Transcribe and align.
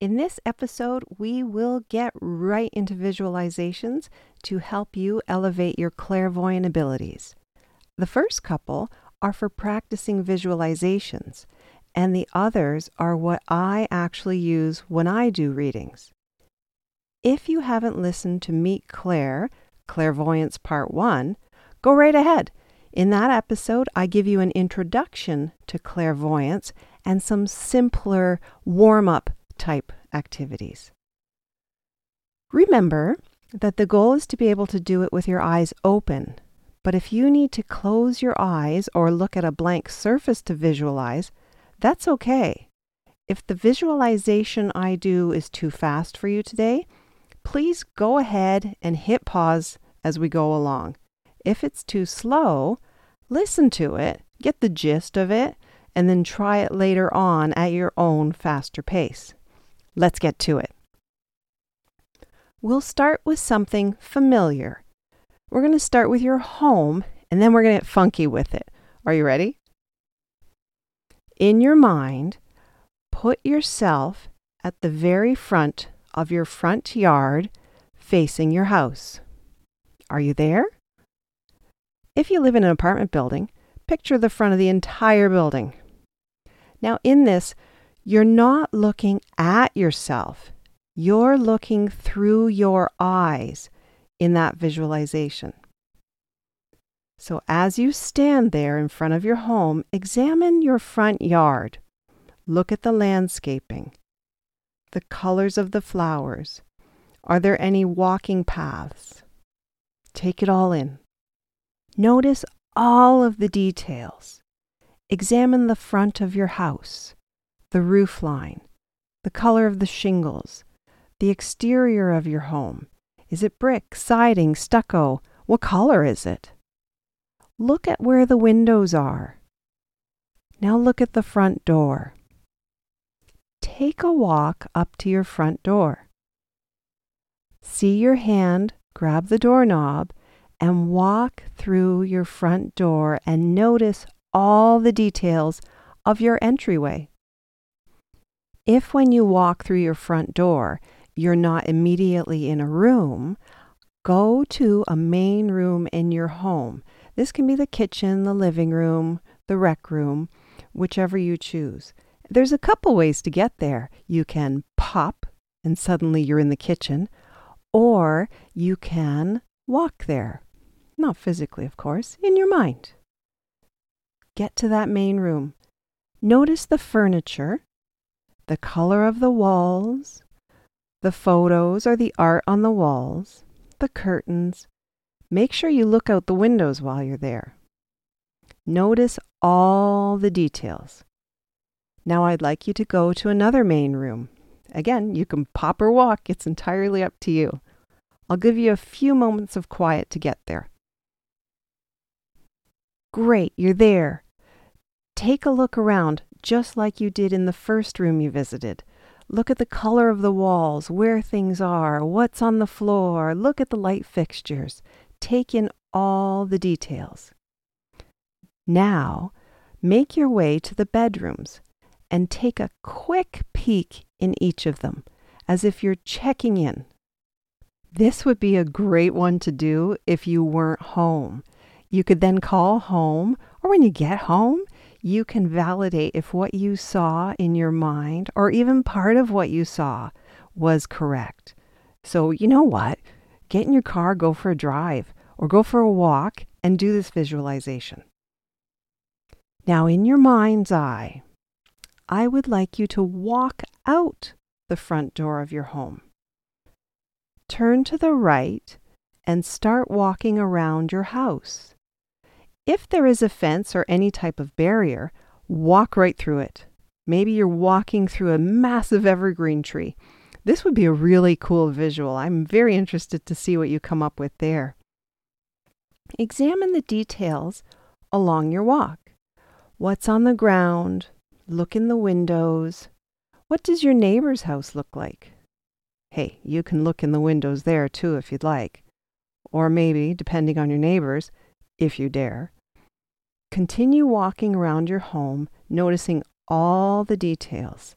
In 0.00 0.16
this 0.16 0.40
episode, 0.46 1.04
we 1.18 1.42
will 1.42 1.80
get 1.90 2.14
right 2.22 2.70
into 2.72 2.94
visualizations 2.94 4.08
to 4.44 4.56
help 4.56 4.96
you 4.96 5.20
elevate 5.28 5.78
your 5.78 5.90
clairvoyant 5.90 6.64
abilities. 6.64 7.34
The 7.98 8.06
first 8.06 8.42
couple 8.42 8.90
are 9.20 9.34
for 9.34 9.50
practicing 9.50 10.24
visualizations, 10.24 11.44
and 11.94 12.16
the 12.16 12.26
others 12.32 12.88
are 12.98 13.14
what 13.14 13.42
I 13.46 13.86
actually 13.90 14.38
use 14.38 14.84
when 14.88 15.06
I 15.06 15.28
do 15.28 15.52
readings. 15.52 16.10
If 17.22 17.50
you 17.50 17.60
haven't 17.60 18.00
listened 18.00 18.40
to 18.42 18.52
Meet 18.52 18.88
Claire, 18.88 19.50
Clairvoyance 19.86 20.56
Part 20.56 20.94
1, 20.94 21.36
go 21.82 21.92
right 21.92 22.14
ahead. 22.14 22.50
In 22.90 23.10
that 23.10 23.30
episode, 23.30 23.90
I 23.94 24.06
give 24.06 24.26
you 24.26 24.40
an 24.40 24.52
introduction 24.52 25.52
to 25.66 25.78
clairvoyance 25.78 26.72
and 27.04 27.22
some 27.22 27.46
simpler 27.46 28.40
warm 28.64 29.06
up 29.06 29.28
type 29.58 29.92
activities. 30.12 30.92
Remember 32.52 33.16
that 33.52 33.76
the 33.76 33.86
goal 33.86 34.14
is 34.14 34.26
to 34.28 34.36
be 34.36 34.48
able 34.48 34.66
to 34.66 34.80
do 34.80 35.02
it 35.02 35.12
with 35.12 35.28
your 35.28 35.40
eyes 35.40 35.72
open. 35.84 36.36
But 36.82 36.94
if 36.94 37.12
you 37.12 37.30
need 37.30 37.52
to 37.52 37.62
close 37.62 38.22
your 38.22 38.34
eyes 38.38 38.88
or 38.94 39.10
look 39.10 39.36
at 39.36 39.44
a 39.44 39.52
blank 39.52 39.88
surface 39.88 40.40
to 40.42 40.54
visualize, 40.54 41.30
that's 41.78 42.08
okay. 42.08 42.68
If 43.28 43.46
the 43.46 43.54
visualization 43.54 44.72
I 44.74 44.96
do 44.96 45.30
is 45.30 45.50
too 45.50 45.70
fast 45.70 46.16
for 46.16 46.28
you 46.28 46.42
today, 46.42 46.86
please 47.44 47.84
go 47.84 48.18
ahead 48.18 48.76
and 48.82 48.96
hit 48.96 49.24
pause 49.24 49.78
as 50.02 50.18
we 50.18 50.28
go 50.28 50.54
along. 50.54 50.96
If 51.44 51.62
it's 51.62 51.84
too 51.84 52.06
slow, 52.06 52.78
listen 53.28 53.70
to 53.70 53.96
it, 53.96 54.22
get 54.42 54.60
the 54.60 54.68
gist 54.68 55.16
of 55.16 55.30
it, 55.30 55.54
and 55.94 56.08
then 56.08 56.24
try 56.24 56.58
it 56.58 56.72
later 56.72 57.12
on 57.14 57.52
at 57.54 57.72
your 57.72 57.92
own 57.96 58.32
faster 58.32 58.82
pace. 58.82 59.34
Let's 59.96 60.18
get 60.18 60.38
to 60.40 60.58
it. 60.58 60.70
We'll 62.62 62.80
start 62.80 63.20
with 63.24 63.38
something 63.38 63.96
familiar. 64.00 64.82
We're 65.50 65.62
going 65.62 65.72
to 65.72 65.78
start 65.78 66.10
with 66.10 66.20
your 66.20 66.38
home 66.38 67.04
and 67.30 67.40
then 67.40 67.52
we're 67.52 67.62
going 67.62 67.76
to 67.76 67.80
get 67.80 67.90
funky 67.90 68.26
with 68.26 68.54
it. 68.54 68.70
Are 69.06 69.14
you 69.14 69.24
ready? 69.24 69.56
In 71.38 71.60
your 71.60 71.76
mind, 71.76 72.36
put 73.10 73.40
yourself 73.42 74.28
at 74.62 74.74
the 74.80 74.90
very 74.90 75.34
front 75.34 75.88
of 76.12 76.30
your 76.30 76.44
front 76.44 76.94
yard 76.94 77.48
facing 77.94 78.50
your 78.50 78.64
house. 78.64 79.20
Are 80.10 80.20
you 80.20 80.34
there? 80.34 80.66
If 82.14 82.30
you 82.30 82.40
live 82.40 82.56
in 82.56 82.64
an 82.64 82.70
apartment 82.70 83.10
building, 83.10 83.50
picture 83.86 84.18
the 84.18 84.28
front 84.28 84.52
of 84.52 84.58
the 84.58 84.68
entire 84.68 85.28
building. 85.28 85.72
Now, 86.82 86.98
in 87.04 87.24
this, 87.24 87.54
you're 88.10 88.24
not 88.24 88.74
looking 88.74 89.20
at 89.38 89.70
yourself, 89.76 90.50
you're 90.96 91.38
looking 91.38 91.88
through 91.88 92.48
your 92.48 92.90
eyes 92.98 93.70
in 94.18 94.32
that 94.32 94.56
visualization. 94.56 95.52
So, 97.20 97.40
as 97.46 97.78
you 97.78 97.92
stand 97.92 98.50
there 98.50 98.78
in 98.78 98.88
front 98.88 99.14
of 99.14 99.24
your 99.24 99.36
home, 99.36 99.84
examine 99.92 100.60
your 100.60 100.80
front 100.80 101.22
yard. 101.22 101.78
Look 102.48 102.72
at 102.72 102.82
the 102.82 102.90
landscaping, 102.90 103.92
the 104.90 105.02
colors 105.02 105.56
of 105.56 105.70
the 105.70 105.80
flowers. 105.80 106.62
Are 107.22 107.38
there 107.38 107.62
any 107.62 107.84
walking 107.84 108.42
paths? 108.42 109.22
Take 110.14 110.42
it 110.42 110.48
all 110.48 110.72
in. 110.72 110.98
Notice 111.96 112.44
all 112.74 113.22
of 113.22 113.38
the 113.38 113.48
details. 113.48 114.40
Examine 115.08 115.68
the 115.68 115.76
front 115.76 116.20
of 116.20 116.34
your 116.34 116.48
house 116.48 117.14
the 117.70 117.82
roof 117.82 118.22
line, 118.22 118.60
the 119.24 119.30
color 119.30 119.66
of 119.66 119.78
the 119.78 119.86
shingles, 119.86 120.64
the 121.18 121.30
exterior 121.30 122.10
of 122.10 122.26
your 122.26 122.40
home. 122.40 122.86
Is 123.28 123.42
it 123.42 123.58
brick, 123.58 123.94
siding, 123.94 124.54
stucco? 124.54 125.22
What 125.46 125.60
color 125.60 126.04
is 126.04 126.26
it? 126.26 126.52
Look 127.58 127.86
at 127.86 128.00
where 128.00 128.26
the 128.26 128.36
windows 128.36 128.94
are. 128.94 129.38
Now 130.60 130.76
look 130.76 131.00
at 131.00 131.12
the 131.12 131.22
front 131.22 131.64
door. 131.64 132.14
Take 133.60 134.02
a 134.02 134.12
walk 134.12 134.66
up 134.74 134.96
to 134.96 135.08
your 135.08 135.24
front 135.24 135.62
door. 135.62 136.08
See 137.62 137.98
your 137.98 138.16
hand 138.16 138.72
grab 138.94 139.28
the 139.28 139.38
doorknob 139.38 140.12
and 140.60 140.90
walk 140.90 141.44
through 141.56 142.02
your 142.02 142.24
front 142.24 142.74
door 142.74 143.20
and 143.24 143.54
notice 143.54 144.06
all 144.32 144.80
the 144.80 144.92
details 144.92 145.60
of 146.04 146.20
your 146.20 146.38
entryway. 146.42 147.09
If 148.72 148.94
when 148.94 149.10
you 149.10 149.24
walk 149.24 149.64
through 149.64 149.80
your 149.80 149.94
front 149.94 150.32
door, 150.32 150.80
you're 151.16 151.34
not 151.34 151.68
immediately 151.68 152.48
in 152.48 152.60
a 152.60 152.68
room, 152.68 153.36
go 154.04 154.44
to 154.44 154.84
a 154.86 154.94
main 154.94 155.50
room 155.50 155.88
in 155.92 156.12
your 156.12 156.28
home. 156.28 156.84
This 157.16 157.32
can 157.32 157.48
be 157.48 157.56
the 157.56 157.66
kitchen, 157.66 158.22
the 158.22 158.32
living 158.32 158.70
room, 158.70 159.18
the 159.48 159.56
rec 159.56 159.90
room, 159.90 160.28
whichever 160.72 161.18
you 161.18 161.36
choose. 161.36 161.92
There's 162.30 162.52
a 162.52 162.58
couple 162.58 162.94
ways 162.94 163.20
to 163.22 163.28
get 163.30 163.56
there. 163.58 163.90
You 164.06 164.24
can 164.24 164.62
pop 164.76 165.26
and 165.64 165.76
suddenly 165.76 166.22
you're 166.22 166.38
in 166.38 166.48
the 166.48 166.56
kitchen, 166.56 167.08
or 167.72 168.28
you 168.54 168.76
can 168.76 169.42
walk 169.66 170.04
there. 170.06 170.42
Not 170.96 171.16
physically, 171.16 171.66
of 171.66 171.76
course, 171.76 172.16
in 172.22 172.36
your 172.36 172.48
mind. 172.48 172.92
Get 174.36 174.54
to 174.54 174.68
that 174.68 174.88
main 174.88 175.18
room. 175.18 175.54
Notice 176.22 176.66
the 176.66 176.78
furniture 176.78 177.64
the 178.50 178.56
color 178.56 179.06
of 179.06 179.20
the 179.20 179.30
walls, 179.30 180.24
the 181.02 181.12
photos 181.12 181.86
or 181.86 181.94
the 181.94 182.12
art 182.18 182.42
on 182.48 182.62
the 182.62 182.70
walls, 182.72 183.44
the 183.78 183.88
curtains. 183.88 184.66
Make 185.30 185.52
sure 185.52 185.70
you 185.70 185.86
look 185.86 186.10
out 186.10 186.26
the 186.26 186.34
windows 186.34 186.82
while 186.82 187.00
you're 187.00 187.16
there. 187.16 187.54
Notice 188.66 189.20
all 189.40 190.18
the 190.18 190.32
details. 190.32 191.04
Now 192.04 192.24
I'd 192.24 192.42
like 192.42 192.66
you 192.66 192.74
to 192.74 192.84
go 192.84 193.12
to 193.12 193.28
another 193.28 193.62
main 193.62 193.92
room. 193.92 194.30
Again, 194.72 195.14
you 195.14 195.24
can 195.24 195.46
pop 195.54 195.80
or 195.80 195.92
walk, 195.92 196.28
it's 196.28 196.44
entirely 196.44 197.04
up 197.04 197.14
to 197.20 197.30
you. 197.30 197.60
I'll 198.28 198.36
give 198.36 198.58
you 198.58 198.72
a 198.72 198.76
few 198.76 199.14
moments 199.14 199.54
of 199.54 199.68
quiet 199.68 200.10
to 200.10 200.18
get 200.18 200.40
there. 200.46 200.66
Great, 203.12 203.52
you're 203.54 203.74
there. 203.74 204.24
Take 205.14 205.46
a 205.46 205.50
look 205.50 205.78
around 205.78 206.22
just 206.42 206.76
like 206.76 207.00
you 207.00 207.10
did 207.10 207.32
in 207.32 207.46
the 207.46 207.52
first 207.52 207.98
room 207.98 208.20
you 208.20 208.30
visited. 208.30 208.82
Look 209.28 209.50
at 209.50 209.58
the 209.58 209.66
color 209.66 210.08
of 210.08 210.22
the 210.22 210.32
walls, 210.32 210.90
where 210.90 211.22
things 211.22 211.60
are, 211.60 212.04
what's 212.04 212.42
on 212.42 212.58
the 212.58 212.66
floor. 212.66 213.34
Look 213.34 213.60
at 213.60 213.70
the 213.70 213.76
light 213.76 214.04
fixtures. 214.04 214.82
Take 215.20 215.54
in 215.54 215.70
all 215.92 216.46
the 216.46 216.58
details. 216.58 217.32
Now, 218.66 219.32
make 219.80 220.16
your 220.16 220.28
way 220.28 220.58
to 220.60 220.74
the 220.74 220.86
bedrooms 220.86 221.60
and 222.10 222.30
take 222.30 222.58
a 222.58 222.70
quick 222.82 223.42
peek 223.52 224.04
in 224.18 224.34
each 224.42 224.66
of 224.66 224.80
them 224.80 225.04
as 225.46 225.64
if 225.64 225.82
you're 225.82 225.96
checking 226.04 226.56
in. 226.56 226.84
This 227.92 228.24
would 228.24 228.38
be 228.38 228.56
a 228.56 228.64
great 228.64 229.14
one 229.14 229.38
to 229.40 229.50
do 229.50 229.96
if 230.06 230.26
you 230.26 230.44
weren't 230.44 230.82
home. 230.82 231.42
You 231.88 232.04
could 232.04 232.20
then 232.20 232.38
call 232.38 232.78
home, 232.78 233.36
or 233.62 233.70
when 233.70 233.82
you 233.82 233.90
get 233.90 234.18
home, 234.20 234.60
you 235.02 235.24
can 235.24 235.48
validate 235.48 236.12
if 236.14 236.34
what 236.34 236.54
you 236.54 236.76
saw 236.76 237.34
in 237.38 237.54
your 237.54 237.72
mind, 237.72 238.30
or 238.34 238.50
even 238.50 238.82
part 238.82 239.16
of 239.16 239.30
what 239.30 239.50
you 239.50 239.64
saw, 239.64 240.10
was 240.54 240.86
correct. 240.86 241.54
So, 242.04 242.30
you 242.30 242.46
know 242.46 242.62
what? 242.62 242.98
Get 243.48 243.66
in 243.66 243.72
your 243.72 243.82
car, 243.82 244.14
go 244.14 244.32
for 244.32 244.50
a 244.50 244.56
drive, 244.56 245.12
or 245.38 245.48
go 245.48 245.62
for 245.62 245.80
a 245.80 245.90
walk, 245.90 246.44
and 246.62 246.78
do 246.78 246.92
this 246.92 247.10
visualization. 247.10 248.04
Now, 249.66 249.86
in 249.86 250.04
your 250.04 250.18
mind's 250.18 250.72
eye, 250.72 251.22
I 252.08 252.26
would 252.26 252.48
like 252.48 252.78
you 252.78 252.86
to 252.88 253.02
walk 253.02 253.62
out 253.86 254.34
the 254.68 254.76
front 254.76 255.14
door 255.14 255.40
of 255.40 255.52
your 255.52 255.64
home. 255.64 256.02
Turn 257.48 257.84
to 257.84 257.98
the 257.98 258.12
right 258.12 258.78
and 259.24 259.44
start 259.44 259.90
walking 259.90 260.38
around 260.38 260.92
your 260.92 261.04
house. 261.04 261.74
If 262.66 262.88
there 262.88 263.06
is 263.06 263.22
a 263.22 263.28
fence 263.28 263.74
or 263.74 263.84
any 263.88 264.10
type 264.10 264.38
of 264.38 264.54
barrier, 264.56 265.12
walk 265.48 265.96
right 265.96 266.16
through 266.16 266.40
it. 266.40 266.66
Maybe 267.06 267.32
you're 267.32 267.48
walking 267.48 268.06
through 268.06 268.32
a 268.32 268.38
massive 268.38 269.04
evergreen 269.04 269.62
tree. 269.62 269.96
This 270.44 270.64
would 270.64 270.74
be 270.74 270.84
a 270.84 270.92
really 270.92 271.36
cool 271.36 271.70
visual. 271.70 272.16
I'm 272.16 272.46
very 272.46 272.76
interested 272.76 273.26
to 273.26 273.34
see 273.34 273.56
what 273.56 273.68
you 273.68 273.80
come 273.80 274.02
up 274.02 274.20
with 274.20 274.32
there. 274.38 274.76
Examine 276.18 276.72
the 276.72 276.82
details 276.82 277.62
along 278.12 278.52
your 278.52 278.62
walk. 278.62 279.12
What's 279.76 280.08
on 280.08 280.24
the 280.24 280.34
ground? 280.34 281.08
Look 281.48 281.74
in 281.74 281.88
the 281.88 281.96
windows. 281.96 282.88
What 283.48 283.62
does 283.62 283.82
your 283.82 283.94
neighbor's 283.94 284.42
house 284.42 284.74
look 284.74 284.94
like? 284.94 285.32
Hey, 286.12 286.38
you 286.44 286.62
can 286.62 286.84
look 286.84 287.02
in 287.02 287.12
the 287.12 287.20
windows 287.20 287.64
there 287.64 287.88
too 287.88 288.16
if 288.16 288.30
you'd 288.30 288.44
like. 288.44 288.82
Or 289.52 289.68
maybe, 289.68 290.14
depending 290.14 290.58
on 290.58 290.70
your 290.70 290.78
neighbors, 290.78 291.30
if 291.80 291.98
you 291.98 292.08
dare, 292.08 292.52
Continue 293.50 294.06
walking 294.06 294.54
around 294.54 294.88
your 294.88 295.00
home, 295.00 295.48
noticing 295.68 296.22
all 296.46 297.02
the 297.04 297.16
details. 297.16 297.96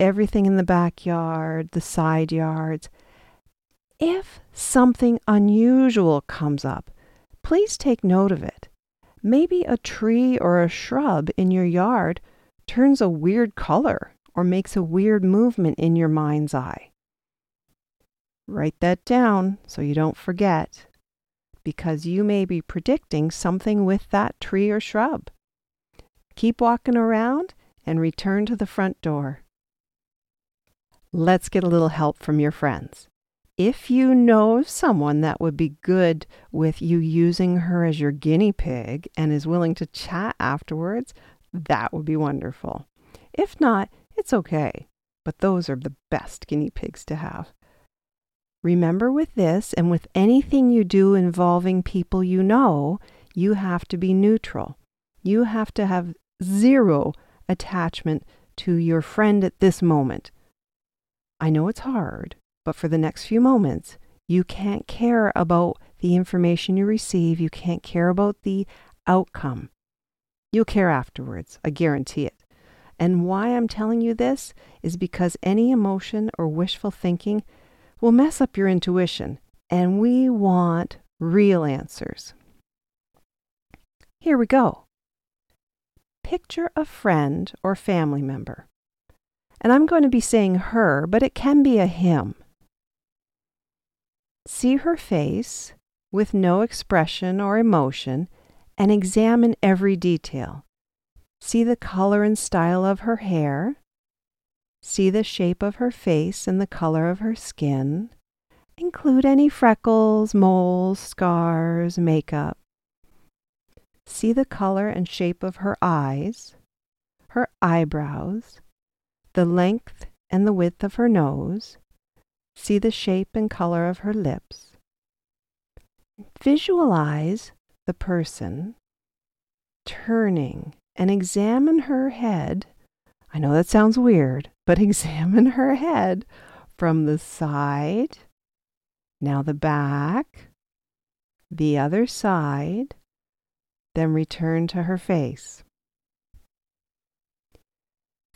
everything 0.00 0.44
in 0.46 0.56
the 0.56 0.64
backyard, 0.64 1.70
the 1.70 1.80
side 1.80 2.32
yards. 2.32 2.88
If 4.00 4.40
something 4.52 5.20
unusual 5.28 6.22
comes 6.22 6.64
up, 6.64 6.90
please 7.44 7.78
take 7.78 8.02
note 8.02 8.32
of 8.32 8.42
it. 8.42 8.68
Maybe 9.22 9.62
a 9.62 9.76
tree 9.76 10.36
or 10.38 10.60
a 10.60 10.68
shrub 10.68 11.30
in 11.36 11.52
your 11.52 11.64
yard 11.64 12.20
turns 12.66 13.00
a 13.00 13.08
weird 13.08 13.54
color 13.54 14.14
or 14.34 14.42
makes 14.42 14.76
a 14.76 14.82
weird 14.82 15.22
movement 15.24 15.78
in 15.78 15.94
your 15.94 16.08
mind's 16.08 16.54
eye. 16.54 16.90
Write 18.48 18.74
that 18.80 19.04
down 19.04 19.58
so 19.68 19.80
you 19.80 19.94
don't 19.94 20.16
forget, 20.16 20.86
because 21.64 22.06
you 22.06 22.22
may 22.22 22.44
be 22.44 22.60
predicting 22.60 23.30
something 23.30 23.84
with 23.84 24.08
that 24.10 24.38
tree 24.40 24.70
or 24.70 24.80
shrub. 24.80 25.30
Keep 26.36 26.60
walking 26.60 26.96
around 26.96 27.54
and 27.86 28.00
return 28.00 28.46
to 28.46 28.56
the 28.56 28.66
front 28.66 29.00
door. 29.00 29.40
Let's 31.12 31.48
get 31.48 31.64
a 31.64 31.68
little 31.68 31.88
help 31.88 32.18
from 32.22 32.40
your 32.40 32.50
friends. 32.50 33.08
If 33.56 33.88
you 33.88 34.16
know 34.16 34.62
someone 34.62 35.20
that 35.20 35.40
would 35.40 35.56
be 35.56 35.76
good 35.82 36.26
with 36.50 36.82
you 36.82 36.98
using 36.98 37.58
her 37.58 37.84
as 37.84 38.00
your 38.00 38.10
guinea 38.10 38.50
pig 38.50 39.08
and 39.16 39.32
is 39.32 39.46
willing 39.46 39.76
to 39.76 39.86
chat 39.86 40.34
afterwards, 40.40 41.14
that 41.52 41.92
would 41.92 42.04
be 42.04 42.16
wonderful. 42.16 42.88
If 43.32 43.60
not, 43.60 43.90
it's 44.16 44.32
okay, 44.32 44.88
but 45.24 45.38
those 45.38 45.68
are 45.68 45.76
the 45.76 45.94
best 46.10 46.48
guinea 46.48 46.70
pigs 46.70 47.04
to 47.04 47.14
have. 47.14 47.52
Remember 48.64 49.12
with 49.12 49.34
this 49.34 49.74
and 49.74 49.90
with 49.90 50.08
anything 50.14 50.70
you 50.70 50.84
do 50.84 51.14
involving 51.14 51.82
people 51.82 52.24
you 52.24 52.42
know, 52.42 52.98
you 53.34 53.52
have 53.52 53.84
to 53.88 53.98
be 53.98 54.14
neutral. 54.14 54.78
You 55.22 55.44
have 55.44 55.72
to 55.74 55.84
have 55.84 56.14
zero 56.42 57.12
attachment 57.46 58.24
to 58.56 58.74
your 58.76 59.02
friend 59.02 59.44
at 59.44 59.60
this 59.60 59.82
moment. 59.82 60.30
I 61.38 61.50
know 61.50 61.68
it's 61.68 61.80
hard, 61.80 62.36
but 62.64 62.74
for 62.74 62.88
the 62.88 62.96
next 62.96 63.26
few 63.26 63.38
moments, 63.38 63.98
you 64.26 64.44
can't 64.44 64.86
care 64.86 65.30
about 65.36 65.76
the 65.98 66.16
information 66.16 66.78
you 66.78 66.86
receive. 66.86 67.38
You 67.38 67.50
can't 67.50 67.82
care 67.82 68.08
about 68.08 68.36
the 68.44 68.66
outcome. 69.06 69.68
You'll 70.52 70.64
care 70.64 70.88
afterwards. 70.88 71.58
I 71.62 71.68
guarantee 71.68 72.24
it. 72.24 72.44
And 72.98 73.26
why 73.26 73.48
I'm 73.48 73.68
telling 73.68 74.00
you 74.00 74.14
this 74.14 74.54
is 74.82 74.96
because 74.96 75.36
any 75.42 75.70
emotion 75.70 76.30
or 76.38 76.48
wishful 76.48 76.90
thinking 76.90 77.42
will 78.04 78.12
mess 78.12 78.38
up 78.38 78.58
your 78.58 78.68
intuition, 78.68 79.38
and 79.70 79.98
we 79.98 80.28
want 80.28 80.98
real 81.18 81.64
answers. 81.64 82.34
Here 84.20 84.36
we 84.36 84.44
go. 84.44 84.84
Picture 86.22 86.70
a 86.76 86.84
friend 86.84 87.50
or 87.62 87.74
family 87.74 88.20
member. 88.20 88.66
And 89.58 89.72
I'm 89.72 89.86
going 89.86 90.02
to 90.02 90.10
be 90.10 90.20
saying 90.20 90.56
her, 90.56 91.06
but 91.06 91.22
it 91.22 91.34
can 91.34 91.62
be 91.62 91.78
a 91.78 91.86
him. 91.86 92.34
See 94.46 94.76
her 94.76 94.98
face 94.98 95.72
with 96.12 96.34
no 96.34 96.60
expression 96.60 97.40
or 97.40 97.56
emotion 97.56 98.28
and 98.76 98.92
examine 98.92 99.56
every 99.62 99.96
detail. 99.96 100.66
See 101.40 101.64
the 101.64 101.74
color 101.74 102.22
and 102.22 102.36
style 102.36 102.84
of 102.84 103.00
her 103.00 103.16
hair. 103.16 103.76
See 104.84 105.08
the 105.08 105.24
shape 105.24 105.62
of 105.62 105.76
her 105.76 105.90
face 105.90 106.46
and 106.46 106.60
the 106.60 106.66
color 106.66 107.08
of 107.08 107.20
her 107.20 107.34
skin. 107.34 108.10
Include 108.76 109.24
any 109.24 109.48
freckles, 109.48 110.34
moles, 110.34 110.98
scars, 110.98 111.98
makeup. 111.98 112.58
See 114.06 114.32
the 114.34 114.44
color 114.44 114.88
and 114.88 115.08
shape 115.08 115.42
of 115.42 115.56
her 115.56 115.76
eyes, 115.80 116.54
her 117.28 117.48
eyebrows, 117.62 118.60
the 119.32 119.46
length 119.46 120.06
and 120.28 120.46
the 120.46 120.52
width 120.52 120.84
of 120.84 120.96
her 120.96 121.08
nose, 121.08 121.78
See 122.56 122.78
the 122.78 122.90
shape 122.90 123.30
and 123.34 123.50
color 123.50 123.88
of 123.88 123.98
her 123.98 124.14
lips. 124.14 124.72
Visualize 126.42 127.52
the 127.86 127.94
person 127.94 128.76
turning 129.84 130.74
and 130.96 131.10
examine 131.10 131.80
her 131.80 132.10
head. 132.10 132.66
I 133.34 133.40
know 133.40 133.52
that 133.52 133.66
sounds 133.66 133.98
weird, 133.98 134.50
but 134.64 134.78
examine 134.78 135.46
her 135.46 135.74
head 135.74 136.24
from 136.78 137.04
the 137.04 137.18
side, 137.18 138.18
now 139.20 139.42
the 139.42 139.54
back, 139.54 140.50
the 141.50 141.76
other 141.76 142.06
side, 142.06 142.94
then 143.96 144.12
return 144.12 144.68
to 144.68 144.84
her 144.84 144.98
face. 144.98 145.64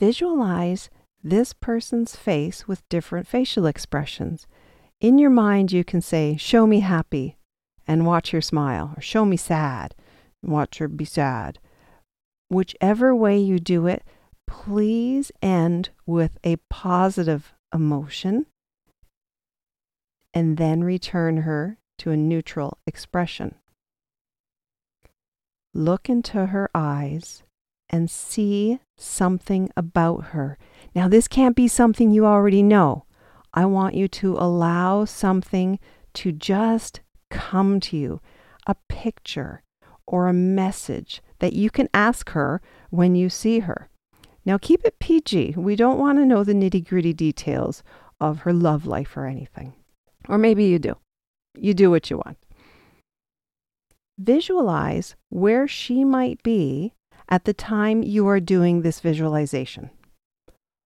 Visualize 0.00 0.90
this 1.22 1.52
person's 1.52 2.14
face 2.14 2.68
with 2.68 2.88
different 2.88 3.26
facial 3.26 3.66
expressions. 3.66 4.46
In 5.00 5.18
your 5.18 5.30
mind, 5.30 5.72
you 5.72 5.84
can 5.84 6.00
say, 6.00 6.36
Show 6.36 6.66
me 6.66 6.80
happy, 6.80 7.36
and 7.86 8.06
watch 8.06 8.30
her 8.30 8.40
smile, 8.40 8.94
or 8.96 9.00
show 9.00 9.24
me 9.24 9.36
sad, 9.36 9.94
and 10.42 10.52
watch 10.52 10.78
her 10.78 10.88
be 10.88 11.04
sad. 11.04 11.58
Whichever 12.48 13.14
way 13.14 13.38
you 13.38 13.58
do 13.58 13.86
it, 13.86 14.04
please 14.48 15.30
end 15.42 15.90
with 16.06 16.38
a 16.42 16.56
positive 16.70 17.52
emotion 17.72 18.46
and 20.34 20.56
then 20.56 20.82
return 20.82 21.38
her 21.38 21.78
to 21.98 22.10
a 22.10 22.16
neutral 22.16 22.78
expression. 22.86 23.54
Look 25.74 26.08
into 26.08 26.46
her 26.46 26.70
eyes 26.74 27.42
and 27.90 28.10
see 28.10 28.80
something 28.96 29.70
about 29.76 30.26
her. 30.28 30.58
Now, 30.94 31.08
this 31.08 31.28
can't 31.28 31.54
be 31.54 31.68
something 31.68 32.10
you 32.10 32.26
already 32.26 32.62
know. 32.62 33.04
I 33.54 33.66
want 33.66 33.94
you 33.94 34.08
to 34.08 34.36
allow 34.36 35.04
something 35.04 35.78
to 36.14 36.32
just 36.32 37.00
come 37.30 37.80
to 37.80 37.96
you 37.96 38.20
a 38.66 38.76
picture 38.88 39.62
or 40.06 40.26
a 40.26 40.32
message 40.32 41.22
that 41.38 41.52
you 41.52 41.70
can 41.70 41.88
ask 41.92 42.30
her 42.30 42.60
when 42.90 43.14
you 43.14 43.28
see 43.28 43.60
her. 43.60 43.88
Now, 44.48 44.56
keep 44.56 44.82
it 44.86 44.98
PG. 44.98 45.56
We 45.58 45.76
don't 45.76 45.98
want 45.98 46.16
to 46.16 46.24
know 46.24 46.42
the 46.42 46.54
nitty 46.54 46.88
gritty 46.88 47.12
details 47.12 47.82
of 48.18 48.40
her 48.40 48.52
love 48.54 48.86
life 48.86 49.14
or 49.14 49.26
anything. 49.26 49.74
Or 50.26 50.38
maybe 50.38 50.64
you 50.64 50.78
do. 50.78 50.96
You 51.54 51.74
do 51.74 51.90
what 51.90 52.08
you 52.08 52.16
want. 52.16 52.38
Visualize 54.18 55.16
where 55.28 55.68
she 55.68 56.02
might 56.02 56.42
be 56.42 56.94
at 57.28 57.44
the 57.44 57.52
time 57.52 58.02
you 58.02 58.26
are 58.26 58.40
doing 58.40 58.80
this 58.80 59.00
visualization. 59.00 59.90